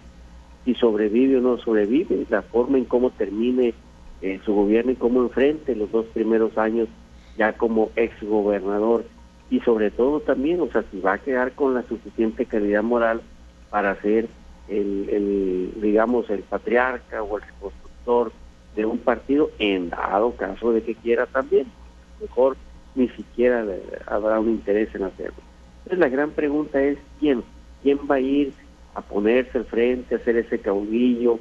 si 0.64 0.74
sobrevive 0.74 1.38
o 1.38 1.40
no 1.40 1.58
sobrevive, 1.58 2.26
la 2.30 2.42
forma 2.42 2.78
en 2.78 2.86
cómo 2.86 3.10
termine 3.10 3.74
eh, 4.22 4.40
su 4.44 4.54
gobierno 4.54 4.92
y 4.92 4.96
cómo 4.96 5.20
enfrente 5.20 5.76
los 5.76 5.92
dos 5.92 6.06
primeros 6.06 6.56
años 6.56 6.88
ya 7.36 7.52
como 7.52 7.90
ex 7.96 8.14
gobernador 8.22 9.04
y 9.50 9.60
sobre 9.60 9.90
todo 9.90 10.20
también, 10.20 10.60
o 10.60 10.68
sea, 10.68 10.84
si 10.90 11.00
va 11.00 11.14
a 11.14 11.18
quedar 11.18 11.52
con 11.52 11.74
la 11.74 11.82
suficiente 11.82 12.46
calidad 12.46 12.82
moral 12.82 13.20
para 13.70 14.00
ser 14.00 14.28
el, 14.68 15.72
digamos, 15.80 16.28
el 16.30 16.40
patriarca 16.40 17.22
o 17.22 17.38
el 17.38 17.44
constructor 17.60 18.32
de 18.76 18.84
un 18.86 18.98
partido 18.98 19.50
en 19.58 19.90
dado 19.90 20.34
caso 20.36 20.72
de 20.72 20.82
que 20.82 20.94
quiera 20.94 21.26
también. 21.26 21.66
Mejor 22.20 22.56
ni 22.94 23.08
siquiera 23.08 23.64
habrá 24.06 24.40
un 24.40 24.50
interés 24.50 24.94
en 24.94 25.04
hacerlo. 25.04 25.42
Entonces 25.78 25.98
la 25.98 26.08
gran 26.08 26.30
pregunta 26.30 26.82
es 26.82 26.98
quién, 27.20 27.42
quién 27.82 27.98
va 28.10 28.16
a 28.16 28.20
ir 28.20 28.52
a 28.94 29.02
ponerse 29.02 29.58
al 29.58 29.64
frente, 29.64 30.14
a 30.14 30.18
hacer 30.18 30.36
ese 30.36 30.58
caudillo 30.58 31.38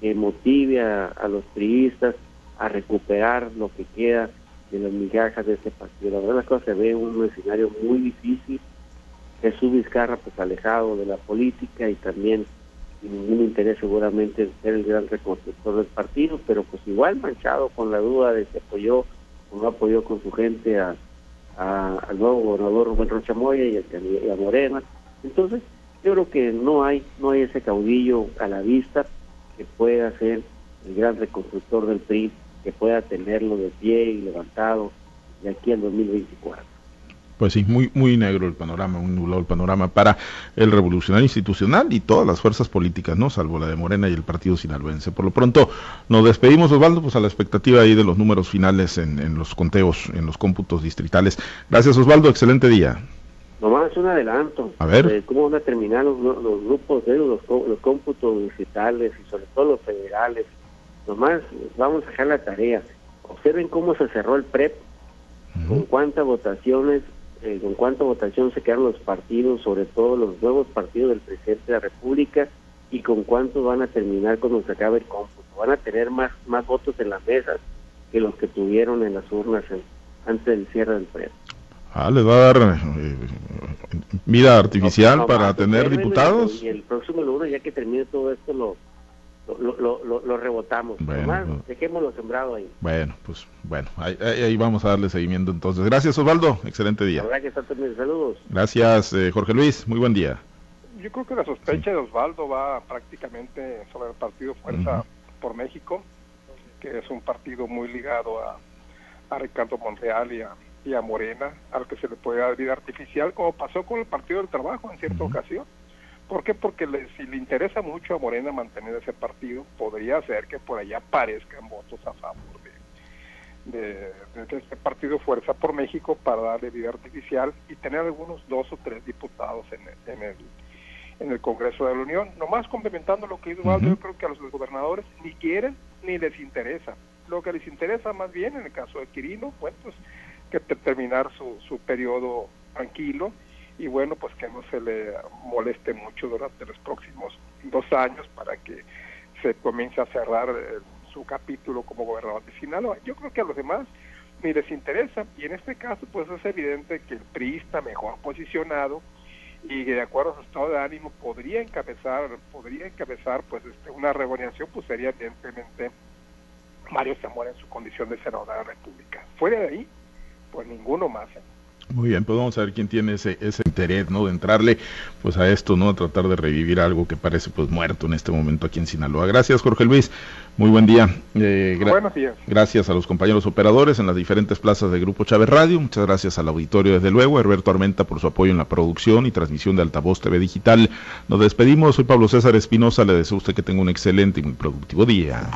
que 0.00 0.14
motive 0.14 0.80
a, 0.80 1.28
los 1.28 1.44
priistas 1.54 2.14
a 2.58 2.68
recuperar 2.68 3.50
lo 3.56 3.70
que 3.74 3.84
queda 3.94 4.30
de 4.70 4.78
las 4.78 4.92
migajas 4.92 5.46
de 5.46 5.54
ese 5.54 5.70
partido. 5.70 6.12
La 6.12 6.20
verdad 6.20 6.36
la 6.36 6.42
cosa 6.42 6.64
se 6.66 6.74
ve 6.74 6.94
un 6.94 7.24
escenario 7.24 7.70
muy 7.82 7.98
difícil, 7.98 8.60
Jesús 9.40 9.72
Vizcarra 9.72 10.16
pues 10.16 10.38
alejado 10.38 10.96
de 10.96 11.06
la 11.06 11.16
política 11.16 11.88
y 11.88 11.94
también 11.94 12.46
sin 13.00 13.12
ningún 13.12 13.44
interés 13.44 13.78
seguramente 13.78 14.42
en 14.42 14.52
ser 14.62 14.74
el 14.74 14.84
gran 14.84 15.06
reconstructor 15.06 15.76
del 15.76 15.86
partido, 15.86 16.40
pero 16.46 16.64
pues 16.64 16.82
igual 16.86 17.16
manchado 17.16 17.68
con 17.68 17.90
la 17.90 17.98
duda 17.98 18.32
de 18.32 18.46
si 18.46 18.58
apoyó 18.58 19.04
o 19.50 19.62
no 19.62 19.68
apoyó 19.68 20.02
con 20.02 20.20
su 20.22 20.32
gente 20.32 20.78
al 20.80 20.96
nuevo 22.18 22.40
gobernador 22.40 22.88
Rubén 22.88 23.08
Rocha 23.08 23.34
Moya 23.34 23.64
y 23.64 23.76
a, 23.76 24.36
Morena. 24.36 24.82
Entonces, 25.22 25.62
yo 26.02 26.12
creo 26.12 26.30
que 26.30 26.52
no 26.52 26.84
hay, 26.84 27.04
no 27.20 27.30
hay 27.30 27.42
ese 27.42 27.60
caudillo 27.60 28.26
a 28.40 28.48
la 28.48 28.60
vista 28.62 29.06
que 29.56 29.64
pueda 29.64 30.10
ser 30.18 30.42
el 30.86 30.94
gran 30.94 31.16
reconstructor 31.16 31.86
del 31.86 31.98
PRI, 31.98 32.30
que 32.64 32.72
pueda 32.72 33.02
tenerlo 33.02 33.56
de 33.56 33.70
pie 33.80 34.04
y 34.04 34.22
levantado 34.22 34.90
de 35.42 35.50
aquí 35.50 35.72
al 35.72 35.80
2024 35.80 36.77
pues 37.38 37.52
sí, 37.52 37.64
muy, 37.66 37.90
muy 37.94 38.16
negro 38.16 38.46
el 38.46 38.54
panorama, 38.54 38.98
muy 38.98 39.12
nublado 39.12 39.40
el 39.40 39.46
panorama 39.46 39.88
para 39.88 40.18
el 40.56 40.72
revolucionario 40.72 41.24
institucional 41.24 41.86
y 41.90 42.00
todas 42.00 42.26
las 42.26 42.40
fuerzas 42.40 42.68
políticas, 42.68 43.16
¿no? 43.16 43.30
Salvo 43.30 43.58
la 43.58 43.68
de 43.68 43.76
Morena 43.76 44.08
y 44.08 44.12
el 44.12 44.22
partido 44.22 44.56
sinaloense. 44.56 45.12
Por 45.12 45.24
lo 45.24 45.30
pronto, 45.30 45.70
nos 46.08 46.24
despedimos, 46.24 46.72
Osvaldo, 46.72 47.00
pues 47.00 47.16
a 47.16 47.20
la 47.20 47.28
expectativa 47.28 47.82
ahí 47.82 47.94
de 47.94 48.04
los 48.04 48.18
números 48.18 48.48
finales 48.48 48.98
en, 48.98 49.38
los 49.38 49.54
conteos, 49.54 50.10
en 50.14 50.26
los 50.26 50.36
cómputos 50.36 50.82
distritales. 50.82 51.38
Gracias, 51.70 51.96
Osvaldo, 51.96 52.28
excelente 52.28 52.68
día. 52.68 52.98
Nomás 53.60 53.96
un 53.96 54.06
adelanto. 54.06 54.72
A 54.78 54.86
ver. 54.86 55.22
¿Cómo 55.24 55.50
van 55.50 55.60
a 55.60 55.64
terminar 55.64 56.04
los, 56.04 56.18
grupos, 56.64 57.04
de 57.06 57.16
los, 57.18 57.40
los 57.48 57.78
cómputos 57.80 58.42
distritales 58.42 59.12
y 59.24 59.30
sobre 59.30 59.44
todo 59.54 59.72
los 59.72 59.80
federales? 59.80 60.46
Nomás 61.06 61.40
vamos 61.76 62.04
a 62.04 62.10
dejar 62.10 62.26
la 62.26 62.38
tarea. 62.38 62.82
Observen 63.22 63.68
cómo 63.68 63.94
se 63.94 64.08
cerró 64.08 64.36
el 64.36 64.44
PREP, 64.44 64.74
con 65.66 65.82
cuántas 65.82 66.24
votaciones 66.24 67.02
eh, 67.42 67.58
con 67.62 67.74
cuánta 67.74 68.04
votación 68.04 68.52
se 68.52 68.62
quedan 68.62 68.84
los 68.84 68.96
partidos, 68.96 69.62
sobre 69.62 69.84
todo 69.84 70.16
los 70.16 70.42
nuevos 70.42 70.66
partidos 70.68 71.10
del 71.10 71.20
presidente 71.20 71.64
de 71.66 71.72
la 71.72 71.80
República, 71.80 72.48
y 72.90 73.02
con 73.02 73.22
cuántos 73.24 73.64
van 73.64 73.82
a 73.82 73.86
terminar 73.86 74.38
cuando 74.38 74.62
se 74.62 74.72
acabe 74.72 74.98
el 74.98 75.04
cómputo. 75.04 75.42
Van 75.58 75.70
a 75.70 75.76
tener 75.76 76.10
más, 76.10 76.32
más 76.46 76.66
votos 76.66 76.94
en 76.98 77.10
las 77.10 77.24
mesas 77.26 77.60
que 78.10 78.20
los 78.20 78.34
que 78.36 78.46
tuvieron 78.46 79.04
en 79.04 79.14
las 79.14 79.30
urnas 79.30 79.64
antes 80.26 80.46
del 80.46 80.66
cierre 80.68 80.94
del 80.94 81.04
pleno. 81.04 81.32
Ah, 81.92 82.10
les 82.10 82.26
va 82.26 82.34
a 82.34 82.52
dar 82.52 82.56
eh, 82.56 83.16
vida 84.26 84.58
artificial 84.58 85.26
para 85.26 85.54
tener 85.54 85.90
diputados. 85.90 86.62
Y 86.62 86.68
el 86.68 86.82
próximo 86.82 87.22
lunes, 87.22 87.50
ya 87.50 87.60
que 87.60 87.72
termine 87.72 88.04
todo 88.04 88.32
esto, 88.32 88.52
lo, 88.52 88.76
lo, 89.56 90.04
lo, 90.04 90.20
lo, 90.20 90.36
rebotamos. 90.36 90.98
Bueno, 91.00 91.62
dejémoslo 91.66 92.12
sembrado 92.12 92.56
ahí. 92.56 92.70
Bueno, 92.80 93.14
pues 93.24 93.46
bueno, 93.62 93.88
ahí, 93.96 94.56
vamos 94.56 94.84
a 94.84 94.90
darle 94.90 95.08
seguimiento 95.08 95.50
entonces. 95.50 95.84
Gracias 95.84 96.18
Osvaldo, 96.18 96.58
excelente 96.64 97.04
día. 97.04 97.24
Saludos. 97.96 98.38
Gracias 98.50 99.12
eh, 99.12 99.30
Jorge 99.32 99.54
Luis, 99.54 99.88
muy 99.88 99.98
buen 99.98 100.12
día. 100.12 100.38
Yo 101.00 101.10
creo 101.12 101.26
que 101.26 101.34
la 101.34 101.44
sospecha 101.44 101.90
de 101.90 101.96
Osvaldo 101.96 102.48
va 102.48 102.80
prácticamente 102.80 103.84
sobre 103.92 104.10
el 104.10 104.16
partido 104.16 104.54
Fuerza 104.54 105.04
por 105.40 105.54
México, 105.54 106.02
que 106.80 106.98
es 106.98 107.08
un 107.08 107.20
partido 107.20 107.66
muy 107.66 107.88
ligado 107.88 108.40
a, 108.42 108.58
a 109.30 109.38
Ricardo 109.38 109.78
Monreal 109.78 110.32
y 110.32 110.42
a, 110.42 110.50
y 110.84 110.94
a 110.94 111.00
Morena, 111.00 111.52
al 111.70 111.86
que 111.86 111.96
se 111.96 112.08
le 112.08 112.16
puede 112.16 112.40
dar 112.40 112.56
vida 112.56 112.72
artificial, 112.72 113.32
como 113.32 113.52
pasó 113.52 113.84
con 113.84 114.00
el 114.00 114.06
Partido 114.06 114.40
del 114.40 114.48
Trabajo 114.48 114.90
en 114.90 114.98
cierta 114.98 115.22
ocasión 115.22 115.64
¿Por 116.28 116.44
qué? 116.44 116.54
Porque 116.54 116.86
si 117.16 117.22
le 117.24 117.36
interesa 117.36 117.80
mucho 117.80 118.14
a 118.14 118.18
Morena 118.18 118.52
mantener 118.52 118.94
ese 118.96 119.12
partido, 119.12 119.64
podría 119.78 120.20
ser 120.22 120.46
que 120.46 120.58
por 120.58 120.78
allá 120.78 120.98
aparezcan 120.98 121.68
votos 121.68 122.00
a 122.06 122.12
favor 122.12 122.58
de, 123.70 124.12
este 124.50 124.76
partido 124.76 125.18
Fuerza 125.18 125.54
por 125.54 125.72
México 125.72 126.16
para 126.16 126.42
darle 126.42 126.70
vida 126.70 126.88
artificial 126.90 127.52
y 127.68 127.76
tener 127.76 128.00
algunos 128.00 128.46
dos 128.48 128.70
o 128.72 128.78
tres 128.82 129.04
diputados 129.04 129.66
en 129.72 129.82
el, 129.82 130.14
en 130.14 130.22
el, 130.22 130.36
en 131.20 131.32
el 131.32 131.40
Congreso 131.40 131.86
de 131.86 131.94
la 131.94 132.02
Unión. 132.02 132.30
Nomás 132.38 132.66
complementando 132.68 133.26
lo 133.26 133.40
que 133.40 133.50
dijo 133.50 133.68
Waldo, 133.68 133.88
yo 133.88 133.96
creo 133.96 134.16
que 134.16 134.26
a 134.26 134.30
los 134.30 134.38
gobernadores 134.50 135.04
ni 135.22 135.32
quieren 135.34 135.76
ni 136.02 136.18
les 136.18 136.38
interesa. 136.40 136.94
Lo 137.28 137.42
que 137.42 137.52
les 137.52 137.66
interesa 137.66 138.12
más 138.12 138.32
bien, 138.32 138.56
en 138.56 138.64
el 138.64 138.72
caso 138.72 139.00
de 139.00 139.06
Quirino, 139.06 139.52
pues, 139.60 139.74
pues 139.82 139.94
que 140.50 140.60
terminar 140.60 141.30
su, 141.36 141.58
su 141.68 141.78
periodo 141.78 142.48
tranquilo 142.72 143.32
y 143.78 143.86
bueno, 143.86 144.16
pues 144.16 144.34
que 144.34 144.48
no 144.48 144.62
se 144.70 144.80
le 144.80 145.14
moleste 145.44 145.94
mucho 145.94 146.28
durante 146.28 146.66
los 146.66 146.78
próximos 146.80 147.38
dos 147.64 147.84
años 147.92 148.26
para 148.34 148.56
que 148.56 148.82
se 149.42 149.54
comience 149.54 150.00
a 150.00 150.06
cerrar 150.06 150.50
eh, 150.50 150.78
su 151.12 151.24
capítulo 151.24 151.82
como 151.82 152.04
gobernador 152.04 152.44
de 152.44 152.52
Sinaloa. 152.58 152.98
Yo 153.04 153.14
creo 153.14 153.32
que 153.32 153.40
a 153.40 153.44
los 153.44 153.56
demás 153.56 153.86
ni 154.42 154.52
les 154.52 154.68
interesa 154.70 155.26
y 155.36 155.44
en 155.44 155.52
este 155.52 155.76
caso 155.76 156.06
pues 156.12 156.28
es 156.28 156.44
evidente 156.44 157.00
que 157.08 157.14
el 157.14 157.20
PRI 157.20 157.56
está 157.56 157.80
mejor 157.80 158.18
posicionado 158.18 159.02
y 159.64 159.84
de 159.84 160.00
acuerdo 160.00 160.32
a 160.32 160.34
su 160.36 160.42
estado 160.42 160.70
de 160.70 160.78
ánimo 160.78 161.10
podría 161.20 161.60
encabezar 161.60 162.30
podría 162.52 162.86
encabezar 162.86 163.42
pues 163.50 163.64
este, 163.64 163.90
una 163.90 164.12
reorganización 164.12 164.68
pues 164.72 164.86
sería 164.86 165.08
evidentemente 165.08 165.90
Mario 166.90 167.16
Zamora 167.20 167.50
en 167.50 167.56
su 167.56 167.68
condición 167.68 168.08
de 168.08 168.18
senador 168.18 168.46
de 168.46 168.54
la 168.54 168.62
República. 168.62 169.24
Fuera 169.38 169.60
de 169.60 169.68
ahí, 169.68 169.88
pues 170.52 170.66
ninguno 170.66 171.08
más. 171.08 171.28
¿eh? 171.36 171.40
Muy 171.94 172.10
bien, 172.10 172.24
pues 172.24 172.36
vamos 172.38 172.56
a 172.58 172.60
ver 172.60 172.74
quién 172.74 172.86
tiene 172.86 173.14
ese, 173.14 173.38
ese 173.40 173.62
interés, 173.64 174.10
¿no? 174.10 174.26
De 174.26 174.30
entrarle, 174.30 174.78
pues 175.22 175.38
a 175.38 175.48
esto, 175.50 175.76
¿no? 175.76 175.88
A 175.88 175.94
tratar 175.94 176.28
de 176.28 176.36
revivir 176.36 176.80
algo 176.80 177.08
que 177.08 177.16
parece, 177.16 177.48
pues, 177.50 177.70
muerto 177.70 178.06
en 178.06 178.14
este 178.14 178.30
momento 178.30 178.66
aquí 178.66 178.78
en 178.78 178.86
Sinaloa. 178.86 179.26
Gracias, 179.26 179.62
Jorge 179.62 179.84
Luis. 179.84 180.10
Muy 180.58 180.70
buen 180.70 180.86
día. 180.86 181.08
Eh, 181.34 181.78
Buenos 181.80 182.14
días. 182.14 182.34
Gracias 182.46 182.90
a 182.90 182.94
los 182.94 183.06
compañeros 183.06 183.46
operadores 183.46 184.00
en 184.00 184.06
las 184.06 184.16
diferentes 184.16 184.58
plazas 184.58 184.90
de 184.90 185.00
Grupo 185.00 185.24
Chávez 185.24 185.48
Radio. 185.48 185.80
Muchas 185.80 186.04
gracias 186.04 186.38
al 186.38 186.48
auditorio, 186.48 186.94
desde 186.94 187.10
luego. 187.10 187.38
Herberto 187.40 187.70
Armenta 187.70 188.04
por 188.04 188.20
su 188.20 188.26
apoyo 188.26 188.50
en 188.52 188.58
la 188.58 188.64
producción 188.66 189.24
y 189.24 189.30
transmisión 189.30 189.76
de 189.76 189.82
Altavoz 189.82 190.20
TV 190.20 190.38
Digital. 190.40 190.90
Nos 191.28 191.40
despedimos. 191.40 191.94
Soy 191.94 192.04
Pablo 192.04 192.28
César 192.28 192.56
Espinosa. 192.56 193.04
Le 193.04 193.14
deseo 193.14 193.36
a 193.36 193.38
usted 193.38 193.54
que 193.54 193.62
tenga 193.62 193.80
un 193.80 193.88
excelente 193.88 194.40
y 194.40 194.42
muy 194.42 194.54
productivo 194.54 195.06
día. 195.06 195.48